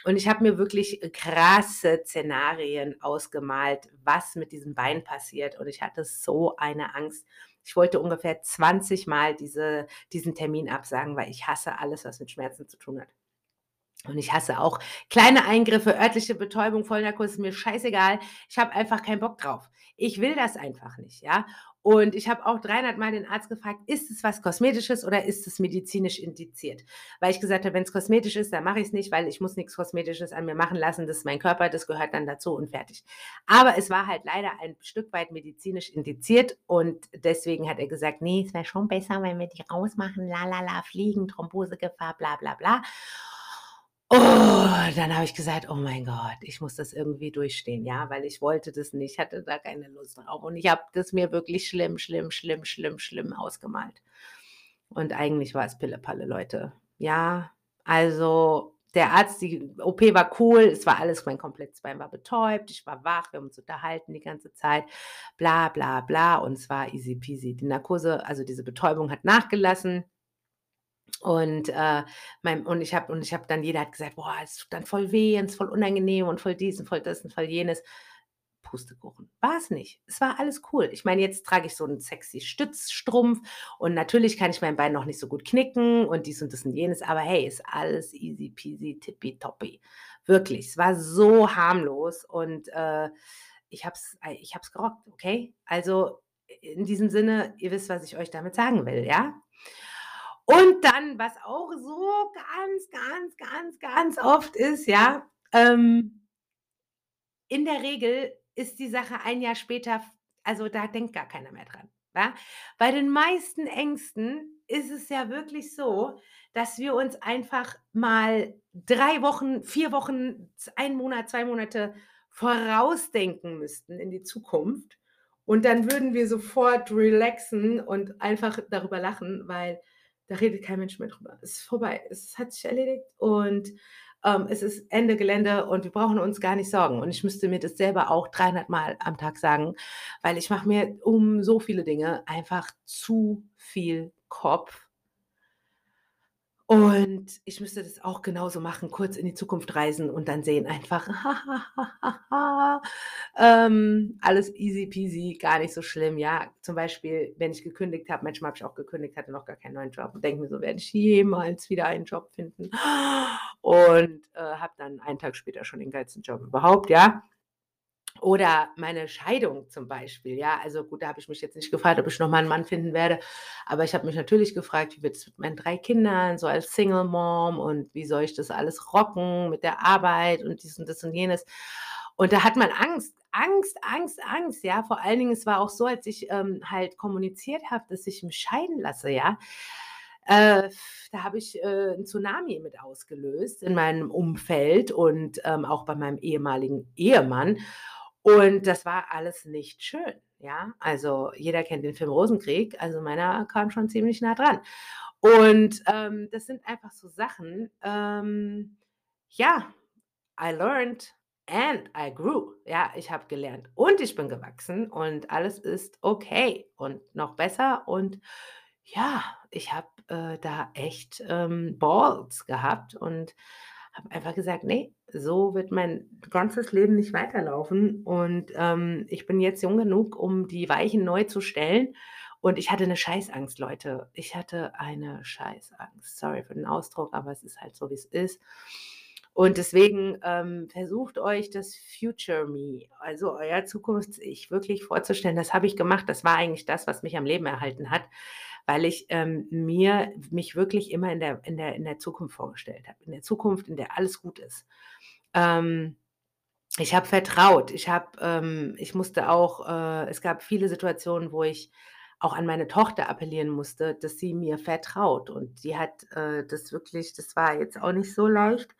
Und 0.04 0.16
ich 0.16 0.28
habe 0.28 0.42
mir 0.42 0.58
wirklich 0.58 1.00
krasse 1.12 2.02
Szenarien 2.04 3.00
ausgemalt, 3.00 3.88
was 4.04 4.36
mit 4.36 4.52
diesem 4.52 4.74
Bein 4.74 5.02
passiert. 5.02 5.58
Und 5.58 5.66
ich 5.66 5.80
hatte 5.82 6.04
so 6.04 6.56
eine 6.56 6.94
Angst. 6.94 7.26
Ich 7.64 7.74
wollte 7.74 8.00
ungefähr 8.00 8.42
20 8.42 9.06
Mal 9.06 9.34
diese 9.34 9.86
diesen 10.12 10.34
Termin 10.34 10.68
absagen, 10.68 11.16
weil 11.16 11.30
ich 11.30 11.46
hasse 11.46 11.78
alles, 11.78 12.04
was 12.04 12.20
mit 12.20 12.30
Schmerzen 12.30 12.68
zu 12.68 12.76
tun 12.76 13.00
hat. 13.00 13.08
Und 14.08 14.18
ich 14.18 14.32
hasse 14.32 14.58
auch 14.58 14.80
kleine 15.10 15.44
Eingriffe, 15.46 15.96
örtliche 15.96 16.34
Betäubung, 16.34 16.84
Vollnarkose, 16.84 17.40
mir 17.40 17.52
scheißegal. 17.52 18.18
Ich 18.48 18.58
habe 18.58 18.72
einfach 18.72 19.02
keinen 19.02 19.20
Bock 19.20 19.38
drauf. 19.38 19.68
Ich 19.96 20.20
will 20.20 20.34
das 20.34 20.56
einfach 20.56 20.98
nicht, 20.98 21.22
ja? 21.22 21.46
Und 21.82 22.14
ich 22.16 22.28
habe 22.28 22.46
auch 22.46 22.60
300 22.60 22.96
Mal 22.98 23.12
den 23.12 23.26
Arzt 23.26 23.48
gefragt: 23.48 23.80
„Ist 23.86 24.10
es 24.10 24.24
was 24.24 24.42
Kosmetisches 24.42 25.04
oder 25.04 25.24
ist 25.24 25.46
es 25.46 25.58
medizinisch 25.60 26.18
indiziert?“ 26.18 26.82
Weil 27.20 27.30
ich 27.32 27.40
gesagt 27.40 27.64
habe: 27.64 27.74
„Wenn's 27.74 27.92
kosmetisch 27.92 28.34
ist, 28.36 28.52
dann 28.52 28.64
mache 28.64 28.80
ich's 28.80 28.92
nicht, 28.92 29.12
weil 29.12 29.28
ich 29.28 29.40
muss 29.40 29.56
nix 29.56 29.76
Kosmetisches 29.76 30.32
an 30.32 30.46
mir 30.46 30.54
machen 30.56 30.76
lassen. 30.76 31.06
Das 31.06 31.18
ist 31.18 31.24
mein 31.24 31.38
Körper, 31.38 31.68
das 31.68 31.86
gehört 31.86 32.12
dann 32.14 32.26
dazu 32.26 32.54
und 32.54 32.70
fertig.“ 32.70 33.04
Aber 33.46 33.76
es 33.78 33.90
war 33.90 34.06
halt 34.08 34.22
leider 34.24 34.50
ein 34.60 34.76
Stück 34.80 35.12
weit 35.12 35.30
medizinisch 35.32 35.90
indiziert 35.90 36.56
und 36.66 37.06
deswegen 37.14 37.68
hat 37.68 37.78
er 37.78 37.86
gesagt: 37.88 38.22
„Ne, 38.22 38.44
es 38.46 38.54
wäre 38.54 38.64
schon 38.64 38.88
besser, 38.88 39.22
wenn 39.22 39.38
wir 39.38 39.48
die 39.48 39.62
rausmachen, 39.70 40.26
la 40.28 40.44
la 40.46 40.60
la, 40.60 40.82
Fliegen, 40.82 41.28
Thrombosegefahr, 41.28 42.16
bla 42.16 42.36
bla 42.36 42.54
bla.“ 42.54 42.82
Oh, 44.14 44.18
dann 44.94 45.14
habe 45.14 45.24
ich 45.24 45.32
gesagt: 45.34 45.70
„Oh 45.70 45.74
mein 45.74 46.04
Gott, 46.04 46.36
ich 46.42 46.60
muss 46.60 46.76
das 46.76 46.92
irgendwie 46.92 47.30
durchstehen“, 47.30 47.86
ja, 47.86 48.10
weil 48.10 48.26
ich 48.26 48.42
wollte 48.42 48.70
das 48.70 48.92
nicht, 48.92 49.18
hatte 49.18 49.42
da 49.42 49.56
keine 49.58 49.88
Lust 49.88 50.18
drauf 50.18 50.42
und 50.42 50.54
ich 50.56 50.66
habe 50.68 50.82
das 50.92 51.14
mir 51.14 51.32
wirklich 51.32 51.66
schlimm, 51.66 51.96
schlimm, 51.96 52.30
schlimm, 52.30 52.66
schlimm, 52.66 52.98
schlimm 52.98 53.32
ausgemalt. 53.32 54.02
Und 54.90 55.14
eigentlich 55.14 55.54
war 55.54 55.64
es 55.66 55.78
Pillepalle, 55.78 56.26
Leute. 56.26 56.72
Ja, 56.98 57.52
also 57.84 58.76
der 58.94 59.12
Arzt 59.12 59.40
die 59.42 59.70
OP 59.78 60.02
war 60.14 60.30
cool, 60.40 60.62
es 60.64 60.84
war 60.86 61.00
alles 61.00 61.24
mein 61.26 61.38
komplettes 61.38 61.80
Bein 61.80 61.98
war 61.98 62.10
betäubt, 62.10 62.70
ich 62.70 62.84
war 62.86 63.02
wach, 63.04 63.32
wir 63.32 63.38
haben 63.38 63.46
uns 63.46 63.58
unterhalten 63.58 64.12
die 64.14 64.20
ganze 64.20 64.52
Zeit, 64.52 64.84
bla 65.38 65.70
bla 65.70 66.02
bla 66.02 66.36
und 66.36 66.52
es 66.54 66.68
war 66.70 66.92
easy 66.94 67.14
peasy. 67.16 67.54
Die 67.54 67.64
Narkose 67.66 68.26
also 68.26 68.44
diese 68.44 68.64
Betäubung 68.64 69.10
hat 69.10 69.24
nachgelassen. 69.24 70.04
Und, 71.22 71.68
äh, 71.70 72.02
mein 72.42 72.66
und 72.66 72.80
ich 72.82 72.94
habe 72.94 73.12
und 73.12 73.30
dann 73.48 73.62
jeder 73.62 73.80
hat 73.80 73.92
gesagt: 73.92 74.16
„Boah, 74.16 74.34
es 74.42 74.56
tut 74.56 74.72
dann 74.72 74.84
voll 74.86 75.12
weh 75.12 75.38
und 75.38 75.46
ist 75.46 75.56
voll 75.56 75.68
unangenehm 75.70 76.26
und 76.28 76.40
voll 76.40 76.54
dies 76.56 76.80
und 76.80 76.88
voll 76.88 77.00
das 77.00 77.22
und 77.22 77.32
voll 77.32 77.44
jenes.“ 77.44 77.82
Pustekuchen. 78.64 79.30
War's 79.40 79.70
nicht. 79.70 80.00
Es 80.06 80.20
war 80.20 80.38
alles 80.40 80.62
cool. 80.72 80.88
Ich 80.92 81.04
meine, 81.04 81.20
jetzt 81.22 81.44
trage 81.46 81.66
ich 81.66 81.76
so 81.76 81.84
'n 81.86 82.00
sexy 82.00 82.40
Stützstrumpf 82.40 83.40
und 83.78 83.94
natürlich 83.94 84.36
kann 84.38 84.50
ich 84.52 84.60
mein 84.62 84.76
Bein 84.76 84.92
noch 84.92 85.04
nicht 85.04 85.18
so 85.20 85.28
gut 85.28 85.44
knicken 85.44 86.06
und 86.06 86.26
dies 86.26 86.42
und 86.42 86.52
das 86.52 86.64
und 86.64 86.72
jenes, 86.72 87.02
aber 87.02 87.20
hey, 87.20 87.46
ist 87.46 87.62
alles 87.66 88.14
easy 88.14 88.50
peasy, 88.50 88.98
tippitoppi. 89.00 89.80
Wirklich, 90.26 90.68
es 90.68 90.76
war 90.78 90.94
so 90.96 91.54
harmlos 91.56 92.24
und, 92.24 92.68
äh, 92.68 93.10
ich 93.70 93.84
habe 93.84 93.94
es 93.96 94.16
ei 94.20 94.38
ich 94.40 94.54
habe 94.54 94.62
es 94.64 94.72
gerockt, 94.72 95.06
okay? 95.12 95.54
Also, 95.66 96.20
in 96.62 96.84
diesem 96.84 97.10
Sinne, 97.10 97.54
ihr 97.58 97.70
wisst, 97.72 97.88
was 97.88 98.04
ich 98.04 98.16
euch 98.18 98.30
damit 98.30 98.54
sagen 98.54 98.86
will, 98.86 99.04
ja? 99.06 99.34
Und 100.48 100.84
dann, 100.84 101.18
was 101.18 101.32
auch 101.44 101.70
so 101.72 102.32
ganz, 102.34 102.90
ganz, 102.90 103.36
ganz, 103.36 103.78
ganz 103.78 104.18
oft 104.18 104.56
ist, 104.56 104.86
ja, 104.86 105.26
ähm 105.52 106.18
in 107.50 107.64
der 107.64 107.82
Regel 107.82 108.32
ist 108.54 108.78
die 108.78 108.88
Sache 108.88 109.20
ein 109.24 109.42
Jahr 109.42 109.54
später 109.54 110.02
also, 110.44 110.68
da 110.68 110.88
denkt 110.88 111.12
gar 111.12 111.28
keiner 111.28 111.52
mehr 111.52 111.66
dran, 111.66 111.88
ja? 112.16 112.34
Bei 112.76 112.90
den 112.90 113.08
meisten 113.08 113.68
Ängsten 113.68 114.60
ist 114.66 114.90
es 114.90 115.08
ja 115.08 115.28
wirklich 115.30 115.76
so, 115.76 116.18
dass 116.52 116.78
wir 116.78 116.94
uns 116.94 117.14
einfach 117.22 117.76
mal 117.92 118.54
3 118.74 119.22
Wochen, 119.22 119.62
4 119.62 119.92
Wochen, 119.92 120.52
1 120.74 120.96
Monat, 120.96 121.30
2 121.30 121.44
Monate 121.44 121.94
vorausdenken 122.30 123.58
müssten 123.58 124.00
in 124.00 124.10
die 124.10 124.24
Zukunft 124.24 124.98
und 125.44 125.64
dann 125.64 125.90
würden 125.92 126.12
wir 126.12 126.26
sofort 126.26 126.90
relaxen 126.90 127.78
und 127.78 128.20
einfach 128.20 128.58
darüber 128.68 128.98
lachen, 128.98 129.46
weil 129.46 129.80
da 130.28 130.36
redet 130.36 130.64
kein 130.64 130.78
Mensch 130.78 130.98
mehr 130.98 131.08
drüber. 131.08 131.38
Es 131.42 131.52
ist 131.58 131.62
vorbei. 131.62 132.02
Es 132.10 132.38
hat 132.38 132.52
sich 132.52 132.64
erledigt 132.64 133.04
und, 133.18 133.72
ähm, 134.24 134.46
es 134.48 134.62
ist 134.62 134.86
Ende 134.90 135.16
Gelände 135.16 135.66
und 135.66 135.84
wir 135.84 135.90
brauchen 135.90 136.18
uns 136.18 136.40
gar 136.40 136.56
nicht 136.56 136.70
sorgen. 136.70 137.00
Und 137.00 137.10
ich 137.10 137.24
müsste 137.24 137.48
mir 137.48 137.58
das 137.58 137.76
selber 137.76 138.10
auch 138.10 138.28
300 138.28 138.68
Mal 138.68 138.96
am 139.00 139.16
Tag 139.16 139.38
sagen, 139.38 139.74
weil 140.22 140.38
ich 140.38 140.50
mache 140.50 140.68
mir 140.68 140.96
um 141.02 141.42
so 141.42 141.60
viele 141.60 141.84
Dinge 141.84 142.22
einfach 142.26 142.70
zu 142.84 143.44
viel 143.56 144.12
Kopf. 144.28 144.88
Und 146.72 147.26
ich 147.44 147.60
müsste 147.60 147.82
das 147.82 148.02
auch 148.02 148.22
genauso 148.22 148.58
machen, 148.60 148.90
kurz 148.90 149.16
in 149.18 149.26
die 149.26 149.34
Zukunft 149.34 149.74
reisen 149.74 150.08
und 150.08 150.26
dann 150.28 150.42
sehen 150.42 150.66
einfach, 150.66 151.06
ähm, 153.38 154.18
alles 154.22 154.54
easy 154.54 154.86
peasy, 154.86 155.36
gar 155.38 155.58
nicht 155.58 155.74
so 155.74 155.82
schlimm, 155.82 156.16
ja. 156.16 156.50
Zum 156.62 156.74
Beispiel, 156.74 157.34
wenn 157.36 157.50
ich 157.52 157.62
gekündigt 157.62 158.08
habe 158.08 158.24
manchmal 158.24 158.48
habe 158.50 158.56
ich 158.58 158.64
auch 158.64 158.74
gekündigt, 158.74 159.16
hatte 159.18 159.32
noch 159.32 159.44
gar 159.44 159.56
keinen 159.56 159.74
neuen 159.74 159.90
Job 159.90 160.12
und 160.14 160.24
denke 160.24 160.40
mir 160.40 160.48
so: 160.48 160.60
„Werde 160.62 160.78
ich 160.78 160.90
jemals 160.94 161.68
wieder 161.68 161.86
einen 161.86 162.04
Job 162.06 162.30
finden?“ 162.32 162.70
Und, 163.60 164.22
äh, 164.34 164.40
habe 164.40 164.72
dann 164.78 165.00
einen 165.00 165.18
Tag 165.18 165.36
später 165.36 165.64
schon 165.64 165.80
den 165.80 165.90
geilsten 165.90 166.22
Job 166.22 166.40
überhaupt, 166.42 166.88
ja. 166.90 167.22
Oder 168.22 168.70
meine 168.76 169.08
Scheidung 169.08 169.68
zum 169.68 169.88
Beispiel, 169.88 170.36
ja. 170.38 170.60
Also 170.62 170.84
gut, 170.84 171.02
da 171.02 171.08
habe 171.08 171.18
ich 171.18 171.28
mich 171.28 171.40
jetzt 171.40 171.56
nicht 171.56 171.72
gefragt, 171.72 171.98
ob 172.00 172.06
ich 172.06 172.20
noch 172.20 172.28
mal 172.28 172.38
'n 172.44 172.48
Mann 172.48 172.64
finden 172.64 172.92
werde, 172.94 173.18
aber 173.66 173.82
ich 173.82 173.94
habe 173.94 174.06
mich 174.06 174.14
natürlich 174.14 174.54
gefragt: 174.54 174.96
„Wie 174.96 175.02
wird's 175.02 175.26
mit 175.26 175.38
meinen 175.40 175.56
3 175.56 175.76
Kindern, 175.76 176.38
so 176.38 176.46
als 176.46 176.72
Single 176.72 177.04
Mom 177.04 177.58
und 177.58 177.92
wie 177.94 178.04
soll 178.06 178.22
ich 178.22 178.34
das 178.34 178.50
alles 178.52 178.92
rocken 178.94 179.50
mit 179.50 179.64
der 179.64 179.84
Arbeit 179.84 180.44
und 180.44 180.62
dies 180.62 180.78
und 180.78 180.88
das 180.88 181.02
und 181.02 181.14
jenes?“ 181.14 181.44
Und 182.16 182.32
da 182.32 182.44
hat 182.44 182.54
man 182.56 182.70
Angst, 182.70 183.14
Angst, 183.32 183.76
Angst, 183.82 184.20
Angst, 184.24 184.62
ja. 184.64 184.84
Vor 184.84 185.00
allen 185.02 185.18
Dingen, 185.18 185.32
es 185.32 185.44
war 185.46 185.60
auch 185.60 185.70
so, 185.70 185.86
als 185.86 186.06
ich, 186.06 186.30
ähm, 186.30 186.60
halt 186.64 186.96
kommuniziert 186.98 187.62
habe, 187.72 187.84
dass 187.90 188.06
ich 188.06 188.22
mich 188.22 188.36
scheiden 188.38 188.78
lasse, 188.80 189.10
ja, 189.10 189.36
äh, 190.26 190.68
da 191.12 191.24
habe 191.24 191.38
ich, 191.38 191.62
äh, 191.64 191.94
'n 191.96 192.04
Tsunami 192.06 192.60
mit 192.60 192.80
ausgelöst 192.80 193.62
in 193.64 193.74
meinem 193.74 194.10
Umfeld 194.12 194.92
und, 194.92 195.40
ähm, 195.44 195.64
auch 195.64 195.84
bei 195.86 195.96
meinem 195.96 196.18
ehemaligen 196.18 196.86
Ehemann. 196.96 197.58
Und 198.22 198.66
das 198.66 198.84
war 198.86 199.06
alles 199.10 199.44
nicht 199.44 199.82
schön, 199.82 200.14
ja? 200.38 200.72
Also, 200.80 201.32
jeder 201.36 201.64
kennt 201.64 201.84
den 201.84 201.94
Film 201.94 202.10
Rosenkrieg, 202.10 202.80
also 202.80 203.00
meiner 203.00 203.46
kam 203.46 203.70
schon 203.70 203.88
ziemlich 203.88 204.20
nah 204.22 204.34
dran. 204.34 204.60
Und, 205.20 205.82
ähm, 205.86 206.28
das 206.32 206.46
sind 206.46 206.66
einfach 206.66 206.92
so 206.92 207.08
Sachen, 207.08 207.70
ähm, 207.82 208.76
ja, 209.30 209.72
I 210.40 210.50
learned 210.52 211.12
and 211.48 211.90
I 211.96 212.10
grew. 212.14 212.54
Ja, 212.66 212.92
ich 212.96 213.10
habe 213.10 213.26
gelernt 213.28 213.70
und 213.74 214.00
ich 214.00 214.14
bin 214.14 214.28
gewachsen 214.28 214.90
und 214.90 215.30
alles 215.30 215.58
ist 215.58 215.98
okay 216.02 216.70
und 216.76 217.00
noch 217.14 217.36
besser 217.36 217.84
und 217.88 218.20
Ja, 218.84 219.24
ich 219.50 219.72
habe, 219.72 219.88
äh, 220.08 220.38
da 220.38 220.70
echt, 220.74 221.22
ähm, 221.28 221.78
Balls 221.78 222.46
gehabt 222.46 222.94
und 222.96 223.34
habe 223.92 224.10
einfach 224.12 224.34
gesagt: 224.34 224.64
„Ne, 224.64 224.92
so 225.08 225.54
wird 225.54 225.70
mein 225.72 226.08
ganzes 226.30 226.72
Leben 226.72 226.96
nicht 226.96 227.12
weiterlaufen.“ 227.12 228.02
Und, 228.04 228.52
ähm, 228.56 229.06
ich 229.08 229.26
bin 229.26 229.40
jetzt 229.40 229.62
jung 229.62 229.76
genug, 229.76 230.16
um 230.18 230.48
die 230.48 230.68
Weichen 230.68 231.04
neu 231.04 231.24
zu 231.24 231.40
stellen. 231.40 231.94
Und 232.40 232.58
ich 232.58 232.70
hatte 232.72 232.86
'ne 232.88 232.96
Scheißangst, 232.96 233.58
Leute. 233.60 234.10
Ich 234.14 234.34
hatte 234.36 234.74
eine 234.78 235.24
Scheißangst. 235.24 236.18
Sorry 236.18 236.42
für 236.44 236.54
den 236.54 236.66
Ausdruck, 236.66 237.14
aber 237.14 237.30
es 237.32 237.42
ist 237.44 237.60
halt 237.60 237.76
so, 237.76 237.90
wie's 237.90 238.04
ist. 238.06 238.40
Und 239.34 239.56
deswegen, 239.58 240.18
ähm, 240.24 240.68
versucht 240.70 241.18
euch 241.18 241.48
das 241.50 241.74
Future 241.98 242.46
Me, 242.46 242.82
also 243.00 243.32
euer 243.38 243.64
Zukunfts-Ich 243.64 244.50
wirklich 244.50 244.84
vorzustellen. 244.84 245.36
Das 245.36 245.54
habe 245.54 245.66
ich 245.66 245.76
gemacht. 245.76 246.06
Das 246.08 246.22
war 246.24 246.36
eigentlich 246.36 246.66
das, 246.66 246.86
was 246.86 247.02
mich 247.02 247.16
am 247.16 247.24
Leben 247.26 247.46
erhalten 247.46 247.90
hat, 247.90 248.02
weil 248.72 248.84
ich, 248.86 249.06
ähm, 249.10 249.48
mir 249.50 250.12
mich 250.30 250.56
wirklich 250.56 250.90
immer 250.92 251.12
in 251.12 251.20
der 251.20 251.40
in 251.44 251.56
der 251.58 251.74
in 251.76 251.84
der 251.84 251.98
Zukunft 251.98 252.34
vorgestellt 252.36 252.88
habe. 252.88 252.98
In 253.04 253.12
der 253.12 253.22
Zukunft, 253.22 253.68
in 253.68 253.76
der 253.76 253.98
alles 253.98 254.20
gut 254.22 254.38
ist. 254.40 254.66
Ähm, 255.34 255.96
ich 256.78 256.94
habe 256.94 257.06
vertraut. 257.06 257.70
Ich 257.72 257.88
habe 257.88 258.18
ähm, 258.20 258.74
ich 258.78 258.94
musste 258.94 259.28
auch 259.30 259.66
äh, 259.68 260.08
es 260.10 260.20
gab 260.22 260.42
viele 260.42 260.68
Situationen, 260.68 261.32
wo 261.32 261.42
ich 261.44 261.70
auch 262.20 262.34
an 262.34 262.46
meine 262.46 262.68
Tochter 262.68 263.08
appellieren 263.10 263.50
musste, 263.50 263.94
dass 263.96 264.18
sie 264.18 264.34
mir 264.34 264.58
vertraut. 264.58 265.28
Und 265.30 265.64
die 265.64 265.76
hat, 265.76 266.04
äh, 266.12 266.44
das 266.46 266.72
wirklich 266.72 267.14
das 267.14 267.36
war 267.36 267.58
jetzt 267.60 267.80
auch 267.82 267.92
nicht 267.92 268.14
so 268.14 268.26
leicht, 268.28 268.74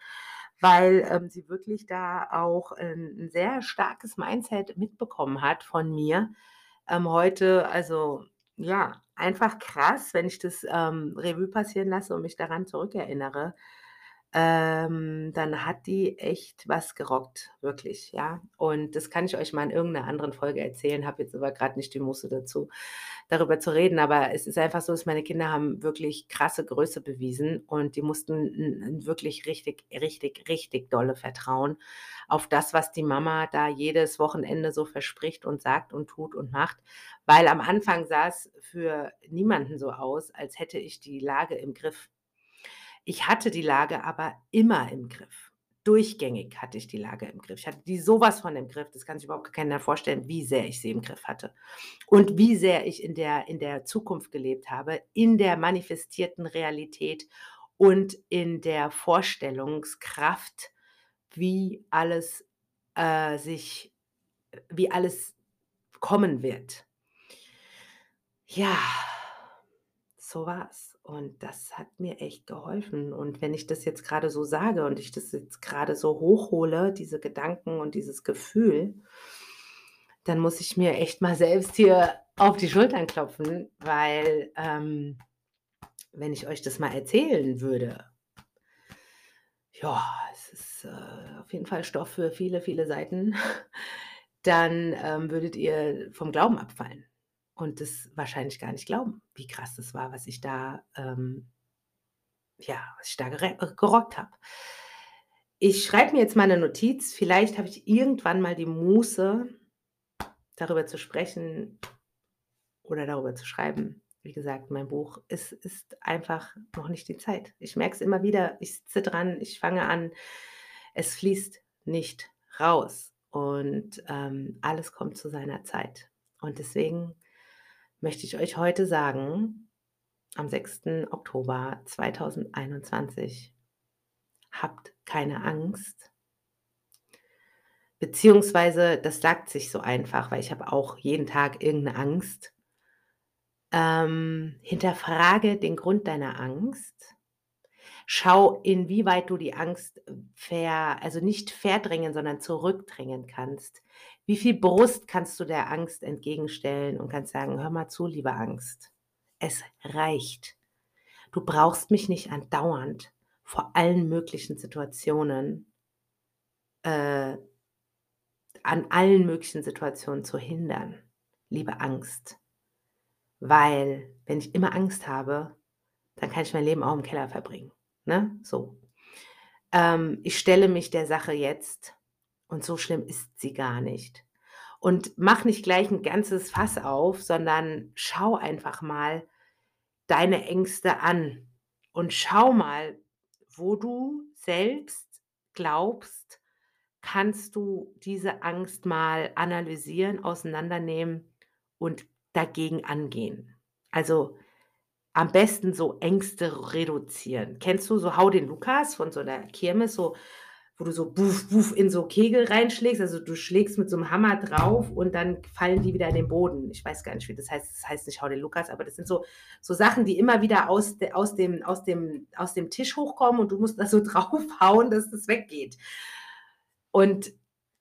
weil, 0.60 1.06
ähm, 1.10 1.28
sie 1.30 1.48
wirklich 1.48 1.86
da 1.86 2.28
auch 2.32 2.72
'n 2.72 3.16
'n 3.18 3.30
sehr 3.30 3.62
starkes 3.62 4.16
Mindset 4.16 4.76
mitbekommen 4.78 5.42
hat 5.42 5.64
von 5.64 5.90
mir. 5.92 6.30
Ähm, 6.88 7.08
heute 7.10 7.68
also, 7.68 8.24
ja, 8.62 9.02
einfach 9.16 9.58
krass, 9.58 10.14
wenn 10.14 10.26
ich 10.26 10.38
das, 10.38 10.64
ähm, 10.68 11.14
Revue 11.18 11.48
passieren 11.48 11.88
lasse 11.88 12.14
und 12.14 12.22
mich 12.22 12.36
daran 12.36 12.66
zurückerinnere. 12.66 13.54
Ähm, 14.34 15.32
dann 15.34 15.66
hat 15.66 15.86
die 15.86 16.18
echt 16.18 16.66
was 16.66 16.94
gerockt, 16.94 17.50
wirklich, 17.60 18.12
ja? 18.12 18.40
Und 18.56 18.96
das 18.96 19.10
kann 19.10 19.26
ich 19.26 19.36
euch 19.36 19.52
mal 19.52 19.64
in 19.64 19.70
irgend 19.70 19.92
'ner 19.92 20.04
anderen 20.06 20.32
Folge 20.32 20.60
erzählen, 20.62 21.06
habe 21.06 21.22
jetzt 21.22 21.34
aber 21.34 21.52
grad 21.52 21.76
nicht 21.76 21.92
die 21.94 22.00
Muße 22.00 22.28
dazu, 22.30 22.68
darüber 23.28 23.58
zu 23.60 23.74
reden. 23.74 23.98
Aber 23.98 24.32
es 24.32 24.46
ist 24.46 24.58
einfach 24.58 24.80
so, 24.82 24.92
dass 24.92 25.06
meine 25.06 25.22
Kinder 25.22 25.50
haben 25.50 25.82
wirklich 25.82 26.28
krasse 26.28 26.64
Größe 26.64 27.00
bewiesen 27.02 27.62
und 27.66 27.96
die 27.96 28.02
mussten 28.02 29.04
wirklich 29.04 29.46
richtig, 29.46 29.84
richtig, 29.92 30.48
richtig 30.48 30.90
dolle 30.90 31.14
vertrauen 31.16 31.76
auf 32.28 32.46
das, 32.48 32.72
was 32.72 32.92
die 32.92 33.02
Mama 33.02 33.46
da 33.48 33.68
jedes 33.68 34.18
Wochenende 34.18 34.72
so 34.72 34.84
verspricht 34.86 35.44
und 35.44 35.60
sagt 35.62 35.92
und 35.92 36.08
tut 36.08 36.34
und 36.34 36.52
macht. 36.52 36.78
Weil 37.26 37.48
am 37.48 37.60
Anfang 37.60 38.06
sah's 38.06 38.50
für 38.60 39.12
niemanden 39.28 39.78
so 39.78 39.90
aus, 39.92 40.30
als 40.32 40.58
hätte 40.58 40.78
ich 40.78 41.00
die 41.00 41.20
Lage 41.20 41.54
im 41.56 41.74
Griff. 41.74 42.08
Ich 43.04 43.26
hatte 43.26 43.50
die 43.50 43.62
Lage 43.62 44.04
aber 44.04 44.34
immer 44.50 44.90
im 44.90 45.08
Griff. 45.08 45.52
Durchgängig 45.84 46.56
hatte 46.62 46.78
ich 46.78 46.86
die 46.86 46.98
Lage 46.98 47.26
im 47.26 47.40
Griff. 47.40 47.58
Ich 47.58 47.66
hatte 47.66 47.82
die 47.84 47.98
so 47.98 48.20
was 48.20 48.40
von 48.40 48.54
im 48.54 48.68
Griff, 48.68 48.90
das 48.92 49.04
kann 49.04 49.18
sich 49.18 49.24
überhaupt 49.24 49.52
keiner 49.52 49.80
vorstellen, 49.80 50.28
wie 50.28 50.44
sehr 50.44 50.66
ich 50.66 50.80
sie 50.80 50.92
im 50.92 51.02
Griff 51.02 51.24
hatte. 51.24 51.54
Und 52.06 52.38
wie 52.38 52.54
sehr 52.54 52.86
ich 52.86 53.02
in 53.02 53.14
der 53.14 53.48
in 53.48 53.58
der 53.58 53.84
Zukunft 53.84 54.30
gelebt 54.30 54.70
habe, 54.70 55.02
in 55.12 55.38
der 55.38 55.56
manifestierten 55.56 56.46
Realität 56.46 57.26
und 57.76 58.16
in 58.28 58.60
der 58.60 58.92
Vorstellungskraft, 58.92 60.70
wie 61.34 61.84
alles, 61.90 62.46
äh, 62.94 63.38
sich 63.38 63.92
wie 64.68 64.90
alles 64.90 65.34
kommen 65.98 66.42
wird. 66.42 66.86
Ja, 68.46 68.76
so 70.16 70.46
war's. 70.46 70.91
Und 71.02 71.42
das 71.42 71.76
hat 71.76 71.88
mir 71.98 72.20
echt 72.20 72.46
geholfen. 72.46 73.12
Und 73.12 73.42
wenn 73.42 73.54
ich 73.54 73.66
das 73.66 73.84
jetzt 73.84 74.04
grade 74.04 74.30
so 74.30 74.44
sage 74.44 74.86
und 74.86 74.98
ich 74.98 75.10
das 75.10 75.32
jetzt 75.32 75.60
grade 75.60 75.96
so 75.96 76.20
hochhole, 76.20 76.92
diese 76.92 77.18
Gedanken 77.18 77.80
und 77.80 77.94
dieses 77.94 78.22
Gefühl 78.22 78.94
dann 80.24 80.38
muss 80.38 80.60
ich 80.60 80.76
mir 80.76 80.92
echt 80.92 81.20
mal 81.20 81.34
selbst 81.34 81.74
hier 81.74 82.14
auf 82.36 82.56
die 82.56 82.68
Schultern 82.68 83.08
klopfen, 83.08 83.72
weil, 83.80 84.52
ähm, 84.56 85.18
wenn 86.12 86.32
ich 86.32 86.46
euch 86.46 86.62
das 86.62 86.78
mal 86.78 86.94
erzählen 86.94 87.60
würde 87.60 88.12
ja, 89.82 90.00
es 90.32 90.52
ist, 90.52 90.84
äh, 90.84 91.40
auf 91.40 91.52
jeden 91.52 91.66
Fall 91.66 91.84
Stoff 91.84 92.08
für 92.08 92.30
viele, 92.30 92.60
viele 92.60 92.86
Seiten, 92.86 93.34
dann, 94.42 94.94
ähm, 95.02 95.30
würdet 95.30 95.56
ihr 95.56 96.10
vom 96.12 96.32
Glauben 96.32 96.58
abfallen 96.58 97.04
und 97.54 97.80
das 97.80 98.10
wahrscheinlich 98.16 98.58
gar 98.58 98.72
nicht 98.72 98.86
glauben, 98.86 99.22
wie 99.34 99.46
krass 99.46 99.74
das 99.76 99.94
war, 99.94 100.12
was 100.12 100.26
ich 100.26 100.40
da, 100.40 100.82
ähm 100.96 101.48
ja, 102.58 102.80
was 102.98 103.08
ich 103.08 103.16
da 103.16 103.28
äh, 103.28 103.56
gerockt 103.76 104.16
habe. 104.18 104.30
Ich 105.58 105.84
schreibe 105.84 106.12
mir 106.14 106.18
jetzt 106.18 106.34
mal 106.36 106.48
'ne 106.48 106.58
Notiz. 106.58 107.14
Vielleicht 107.14 107.56
habe 107.56 107.68
ich 107.68 107.86
irgendwann 107.86 108.40
mal 108.40 108.56
die 108.56 108.66
Muße, 108.66 109.48
darüber 110.56 110.86
zu 110.86 110.98
sprechen 110.98 111.78
oder 112.82 113.06
darüber 113.06 113.34
zu 113.34 113.46
schreiben. 113.46 114.02
Wie 114.22 114.32
gesagt, 114.32 114.70
mein 114.70 114.88
Buch 114.88 115.18
es 115.28 115.52
ist 115.52 115.96
einfach 116.02 116.56
noch 116.76 116.88
nicht 116.88 117.08
die 117.08 117.16
Zeit. 117.16 117.54
Ich 117.58 117.76
merke 117.76 117.96
es 117.96 118.00
immer 118.00 118.22
wieder. 118.22 118.56
Ich 118.60 118.76
sitze 118.80 119.02
dran, 119.02 119.40
ich 119.40 119.60
fange 119.60 119.82
an. 119.88 120.12
Es 120.94 121.14
fließt 121.16 121.60
nicht 121.84 122.30
raus 122.60 123.12
und, 123.30 124.02
ähm, 124.08 124.58
alles 124.62 124.92
kommt 124.92 125.16
zu 125.18 125.28
seiner 125.30 125.64
Zeit. 125.64 126.10
Und 126.40 126.58
deswegen 126.58 127.14
möchte 128.02 128.26
ich 128.26 128.36
euch 128.38 128.56
heute 128.56 128.86
sagen, 128.86 129.70
am 130.36 130.48
6. 130.48 131.08
Oktober 131.10 131.80
2021: 131.86 133.52
Habt 134.52 134.92
keine 135.04 135.42
Angst. 135.44 136.10
Beziehungsweise 138.02 138.98
das 138.98 139.20
sagt 139.20 139.48
sich 139.48 139.70
so 139.70 139.78
einfach, 139.78 140.32
weil 140.32 140.40
ich 140.40 140.50
habe 140.50 140.72
auch 140.72 140.96
jeden 140.98 141.24
Tag 141.24 141.62
irgend 141.62 141.84
'ne 141.84 141.94
Angst. 141.94 142.52
Ähm, 143.74 144.56
hinterfrage 144.60 145.56
den 145.56 145.76
Grund 145.76 146.06
deiner 146.06 146.38
Angst. 146.38 147.16
Schau, 148.06 148.60
inwieweit 148.62 149.30
du 149.30 149.36
die 149.36 149.54
Angst 149.54 150.02
ver 150.34 150.98
also 151.02 151.20
nicht 151.20 151.50
verdrängen, 151.50 152.12
sondern 152.12 152.40
zurückdrängen 152.40 153.26
kannst. 153.26 153.82
Wie 154.26 154.36
viel 154.36 154.54
Brust 154.54 155.08
kannst 155.08 155.38
du 155.40 155.44
der 155.44 155.70
Angst 155.70 156.02
entgegenstellen 156.02 157.00
und 157.00 157.08
kannst 157.08 157.32
sagen: 157.32 157.60
„Hör 157.60 157.70
mal 157.70 157.88
zu, 157.88 158.06
liebe 158.06 158.32
Angst. 158.32 158.92
Es 159.38 159.62
reicht. 159.82 160.56
Du 161.32 161.44
brauchst 161.44 161.90
mich 161.90 162.08
nicht 162.08 162.30
andauernd 162.30 163.12
vor 163.44 163.72
allen 163.74 164.08
möglichen 164.08 164.58
Situationen 164.58 165.72
äh, 166.82 167.36
an 168.62 168.86
allen 168.90 169.26
möglichen 169.26 169.62
Situationen 169.62 170.24
zu 170.24 170.38
hindern, 170.38 171.02
liebe 171.48 171.80
Angst.“ 171.80 172.38
Weil, 173.40 174.14
wenn 174.26 174.38
ich 174.38 174.54
immer 174.54 174.74
Angst 174.74 175.08
habe, 175.08 175.56
dann 176.16 176.30
kann 176.30 176.42
ich 176.44 176.54
mein 176.54 176.64
Leben 176.64 176.84
auch 176.84 176.94
im 176.94 177.02
Keller 177.02 177.28
verbringen, 177.28 177.72
ne, 178.04 178.38
so. 178.42 178.78
Ähm, 179.72 180.20
ich 180.22 180.38
stelle 180.38 180.68
mich 180.68 180.90
der 180.90 181.06
Sache 181.06 181.32
jetzt 181.32 181.94
und 182.52 182.64
so 182.64 182.76
schlimm 182.78 183.06
ist 183.08 183.28
sie 183.40 183.54
gar 183.54 183.80
nicht. 183.82 184.24
Und 184.80 185.12
mach 185.18 185.44
nicht 185.46 185.64
gleich 185.64 185.90
'n 185.90 186.02
ganzes 186.02 186.50
Fass 186.52 186.78
auf, 186.78 187.22
sondern 187.22 187.92
schau 187.96 188.36
einfach 188.36 188.82
mal 188.82 189.26
deine 190.08 190.46
Ängste 190.46 191.00
an 191.00 191.46
und 191.92 192.12
schau 192.14 192.52
mal, 192.54 192.98
wo 193.56 193.76
du 193.76 194.22
selbst 194.36 195.08
glaubst, 195.54 196.40
kannst 197.02 197.56
du 197.56 197.94
diese 198.04 198.42
Angst 198.44 198.86
mal 198.86 199.32
analysieren, 199.36 200.24
auseinandernehmen 200.24 201.32
und 201.78 202.06
dagegen 202.34 202.84
angehen. 202.86 203.56
Also, 203.92 204.36
am 205.14 205.32
besten 205.32 205.74
so 205.74 205.98
Ängste 206.00 206.72
reduzieren. 206.74 207.58
Kennst 207.60 207.90
du 207.90 207.98
so 207.98 208.16
„Hau 208.18 208.30
den 208.30 208.48
Lukas“ 208.48 208.94
von 208.96 209.12
so 209.12 209.22
'ner 209.22 209.42
Kirmes, 209.48 209.94
so 209.94 210.16
wo 210.82 210.86
du 210.86 210.92
so 210.92 211.10
Buff, 211.12 211.48
Buff 211.48 211.76
in 211.76 211.90
so 211.90 212.04
Kegel 212.06 212.44
reinschlägst? 212.46 213.00
Also, 213.00 213.20
du 213.20 213.36
schlägst 213.36 213.78
mit 213.78 213.88
so 213.88 213.96
'nem 213.96 214.10
Hammer 214.10 214.36
drauf 214.36 214.90
und 214.90 215.14
dann 215.14 215.38
fallen 215.54 215.80
die 215.82 215.94
wieder 215.94 216.08
in 216.08 216.16
den 216.16 216.28
Boden. 216.28 216.70
Ich 216.72 216.84
weiß 216.84 217.04
gar 217.04 217.14
nicht, 217.14 217.28
wie 217.28 217.34
das 217.36 217.50
heißt. 217.50 217.70
Das 217.72 217.88
heißt 217.88 218.06
nicht 218.08 218.20
„Hau 218.22 218.28
den 218.28 218.40
Lukas“, 218.40 218.68
aber 218.70 218.84
das 218.84 218.96
sind 218.96 219.08
so 219.08 219.24
so 219.60 219.74
Sachen, 219.74 220.04
die 220.04 220.18
immer 220.18 220.42
wieder 220.42 220.68
aus 220.68 220.98
de 220.98 221.12
aus 221.12 221.36
dem 221.36 221.62
aus 221.62 221.84
dem 221.84 222.26
aus 222.36 222.54
dem 222.54 222.70
Tisch 222.70 222.96
hochkommen 222.96 223.40
und 223.40 223.52
du 223.52 223.58
musst 223.60 223.78
da 223.78 223.86
so 223.86 224.00
draufhauen, 224.04 224.90
dass 224.90 225.10
das 225.10 225.28
weggeht. 225.28 225.76
Und 226.94 227.32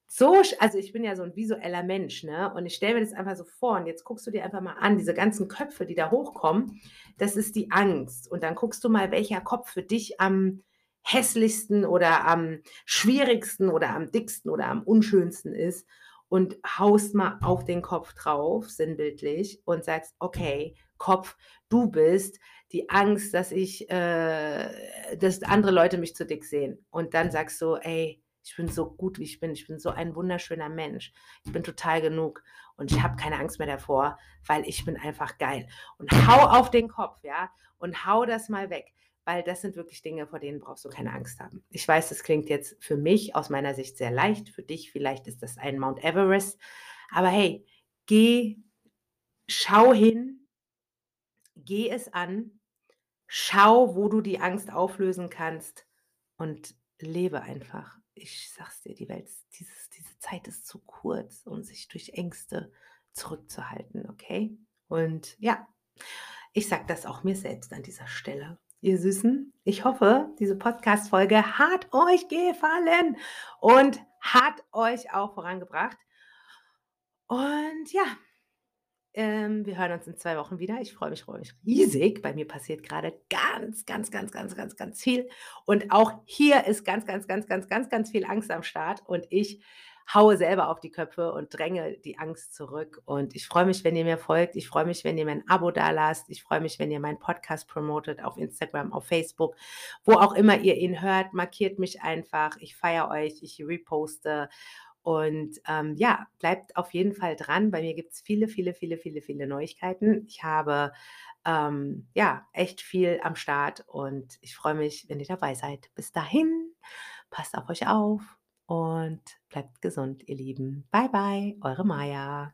so 0.07 0.35
also, 0.59 0.77
ich 0.77 0.91
bin 0.93 1.03
ja 1.03 1.15
so 1.15 1.23
'n 1.23 1.35
visueller 1.35 1.83
Mensch, 1.83 2.23
ne, 2.23 2.53
und 2.53 2.65
ich 2.65 2.75
stelle 2.75 2.95
mir 2.95 3.01
das 3.01 3.13
einfach 3.13 3.35
so 3.37 3.45
vor 3.45 3.77
und 3.77 3.87
jetzt 3.87 4.03
guckst 4.03 4.27
du 4.27 4.31
dir 4.31 4.43
einfach 4.43 4.59
mal 4.61 4.75
an, 4.79 4.97
diese 4.97 5.13
ganzen 5.13 5.47
Köpfe, 5.47 5.85
die 5.85 5.95
da 5.95 6.11
hochkommen, 6.11 6.81
das 7.17 7.35
ist 7.37 7.55
die 7.55 7.71
Angst. 7.71 8.29
Und 8.29 8.43
dann 8.43 8.55
guckst 8.55 8.83
du 8.83 8.89
mal, 8.89 9.11
welcher 9.11 9.39
Kopf 9.41 9.69
für 9.71 9.83
dich 9.83 10.19
am 10.19 10.63
hässlichsten 11.03 11.85
oder 11.85 12.27
am 12.27 12.59
schwierigsten 12.85 13.69
oder 13.69 13.89
am 13.89 14.11
dicksten 14.11 14.51
oder 14.51 14.67
am 14.67 14.83
unschönsten 14.83 15.53
ist. 15.53 15.87
und 16.29 16.57
haust 16.65 17.13
mal 17.13 17.39
auf 17.41 17.65
den 17.65 17.81
Kopf 17.81 18.13
drauf, 18.13 18.69
sinnbildlich, 18.69 19.61
und 19.65 19.83
sagst, 19.83 20.15
okay, 20.17 20.75
Kopf, 20.97 21.35
du 21.67 21.91
bist 21.91 22.39
die 22.71 22.89
Angst, 22.89 23.33
dass 23.33 23.51
ich, 23.51 23.89
äh, 23.89 25.17
dass 25.17 25.43
andere 25.43 25.71
Leute 25.73 25.97
mich 25.97 26.15
zu 26.15 26.25
dick 26.25 26.45
sehen. 26.45 26.85
Und 26.89 27.13
dann 27.13 27.31
sagst 27.31 27.61
du, 27.61 27.75
ey, 27.75 28.23
ich 28.43 28.55
bin 28.55 28.67
so 28.69 28.89
gut, 28.89 29.19
wie 29.19 29.23
ich 29.23 29.39
bin. 29.39 29.51
Ich 29.51 29.67
bin 29.67 29.79
so 29.79 29.89
ein 29.89 30.15
wunderschöner 30.15 30.69
Mensch. 30.69 31.11
Ich 31.43 31.51
bin 31.51 31.63
total 31.63 32.01
genug 32.01 32.43
und 32.75 32.91
ich 32.91 33.03
habe 33.03 33.15
keine 33.15 33.37
Angst 33.37 33.59
mehr 33.59 33.67
davor, 33.67 34.17
weil 34.47 34.63
ich 34.67 34.85
bin 34.85 34.97
einfach 34.97 35.37
geil. 35.37 35.67
Und 35.97 36.11
hau 36.27 36.47
auf 36.59 36.71
den 36.71 36.87
Kopf, 36.87 37.17
ja, 37.23 37.49
und 37.77 38.05
hau 38.05 38.25
das 38.25 38.49
mal 38.49 38.69
weg, 38.69 38.93
weil 39.31 39.43
das 39.43 39.61
sind 39.61 39.75
wirklich 39.75 40.01
Dinge, 40.01 40.27
vor 40.27 40.39
denen 40.39 40.59
brauchst 40.59 40.85
du 40.85 40.89
keine 40.89 41.13
Angst 41.13 41.39
haben. 41.39 41.63
Ich 41.69 41.87
weiß, 41.87 42.09
das 42.09 42.23
klingt 42.23 42.49
jetzt 42.49 42.75
für 42.83 42.97
mich 42.97 43.35
aus 43.35 43.49
meiner 43.49 43.73
Sicht 43.73 43.97
sehr 43.97 44.11
leicht. 44.11 44.49
Für 44.49 44.63
dich 44.63 44.91
vielleicht 44.91 45.27
ist 45.27 45.41
das 45.41 45.57
ein 45.57 45.79
Mount 45.79 46.03
Everest. 46.03 46.59
Aber 47.11 47.29
hey, 47.29 47.65
geh, 48.05 48.57
schau 49.47 49.93
hin, 49.93 50.47
geh 51.55 51.89
es 51.89 52.11
an, 52.13 52.59
schau, 53.27 53.95
wo 53.95 54.09
du 54.09 54.21
die 54.21 54.39
Angst 54.39 54.71
auflösen 54.71 55.29
kannst 55.29 55.87
und 56.37 56.75
lebe 56.99 57.41
einfach 57.41 58.01
ich 58.13 58.51
sag's 58.51 58.81
dir, 58.81 58.93
die 58.93 59.09
Welt, 59.09 59.29
dieses, 59.57 59.89
diese 59.89 60.19
Zeit 60.19 60.47
ist 60.47 60.67
zu 60.67 60.79
kurz, 60.79 61.45
um 61.45 61.63
sich 61.63 61.87
durch 61.87 62.09
Ängste 62.09 62.71
zurückzuhalten, 63.13 64.09
okay? 64.09 64.57
Und 64.87 65.37
ja, 65.39 65.67
ich 66.53 66.67
sag 66.67 66.87
das 66.87 67.05
auch 67.05 67.23
mir 67.23 67.35
selbst 67.35 67.73
an 67.73 67.83
dieser 67.83 68.07
Stelle. 68.07 68.59
Ihr 68.83 68.97
Süßen, 68.97 69.53
ich 69.63 69.85
hoffe, 69.85 70.33
diese 70.39 70.55
Podcast-Folge 70.55 71.59
hat 71.59 71.87
euch 71.93 72.27
gefallen 72.29 73.15
und 73.59 74.01
hat 74.19 74.55
euch 74.71 75.13
auch 75.13 75.35
vorangebracht. 75.35 75.97
Und 77.27 77.91
ja, 77.91 78.05
ähm, 79.13 79.67
wir 79.67 79.77
hören 79.77 79.91
uns 79.91 80.07
in 80.07 80.17
zwei 80.17 80.35
Wochen 80.35 80.57
wieder. 80.57 80.81
Ich 80.81 80.95
freue 80.95 81.11
mich, 81.11 81.21
freue 81.21 81.37
mich 81.37 81.53
riesig. 81.63 82.23
Bei 82.23 82.33
mir 82.33 82.47
passiert 82.47 82.81
gerade 82.81 83.13
ganz, 83.29 83.85
ganz, 83.85 84.09
ganz, 84.09 84.31
ganz, 84.31 84.55
ganz, 84.55 84.75
ganz 84.75 84.99
viel. 84.99 85.29
Und 85.65 85.91
auch 85.91 86.13
hier 86.25 86.65
ist 86.65 86.83
ganz, 86.83 87.05
ganz, 87.05 87.27
ganz, 87.27 87.45
ganz, 87.45 87.69
ganz, 87.69 87.87
ganz 87.87 88.09
viel 88.09 88.25
Angst 88.25 88.49
am 88.49 88.63
Start. 88.63 89.03
Und 89.05 89.27
ich 89.29 89.63
haue 90.13 90.37
selber 90.37 90.69
auf 90.69 90.79
die 90.79 90.91
Köpfe 90.91 91.31
und 91.31 91.57
dränge 91.57 91.97
die 91.97 92.17
Angst 92.17 92.53
zurück. 92.53 93.01
Und 93.05 93.35
ich 93.35 93.47
freue 93.47 93.65
mich, 93.65 93.83
wenn 93.83 93.95
ihr 93.95 94.03
mir 94.03 94.17
folgt. 94.17 94.55
Ich 94.55 94.67
freue 94.67 94.85
mich, 94.85 95.03
wenn 95.03 95.17
ihr 95.17 95.25
mein 95.25 95.47
Abo 95.47 95.71
da 95.71 95.91
lasst. 95.91 96.29
Ich 96.29 96.43
freue 96.43 96.61
mich, 96.61 96.79
wenn 96.79 96.91
ihr 96.91 96.99
meinen 96.99 97.19
Podcast 97.19 97.67
promotet 97.67 98.23
auf 98.23 98.37
Instagram, 98.37 98.93
auf 98.93 99.05
Facebook, 99.05 99.55
wo 100.03 100.13
auch 100.13 100.33
immer 100.33 100.59
ihr 100.59 100.75
ihn 100.75 101.01
hört. 101.01 101.33
Markiert 101.33 101.79
mich 101.79 102.01
einfach. 102.01 102.57
Ich 102.59 102.75
feiere 102.75 103.09
euch. 103.09 103.41
Ich 103.41 103.61
reposte. 103.65 104.49
Und 105.03 105.59
ähm, 105.67 105.95
ja, 105.97 106.27
bleibt 106.39 106.75
auf 106.75 106.93
jeden 106.93 107.13
Fall 107.13 107.35
dran. 107.35 107.71
Bei 107.71 107.81
mir 107.81 107.95
gibt 107.95 108.13
es 108.13 108.21
viele, 108.21 108.47
viele, 108.47 108.73
viele, 108.73 108.97
viele, 108.97 109.21
viele 109.21 109.47
Neuigkeiten. 109.47 110.25
Ich 110.27 110.43
habe 110.43 110.93
ähm, 111.45 112.07
ja 112.13 112.47
echt 112.53 112.81
viel 112.81 113.19
am 113.23 113.35
Start 113.35 113.83
und 113.87 114.37
ich 114.41 114.55
freue 114.55 114.75
mich, 114.75 115.07
wenn 115.09 115.19
ihr 115.19 115.25
dabei 115.25 115.55
seid. 115.55 115.89
Bis 115.95 116.11
dahin, 116.11 116.71
passt 117.31 117.57
auf 117.57 117.67
euch 117.69 117.87
auf 117.87 118.40
und 118.71 119.21
bleibt 119.49 119.81
gesund, 119.81 120.23
ihr 120.29 120.37
Lieben. 120.37 120.87
Bye, 120.91 121.09
bye, 121.09 121.57
eure 121.61 121.83
Maja. 121.83 122.53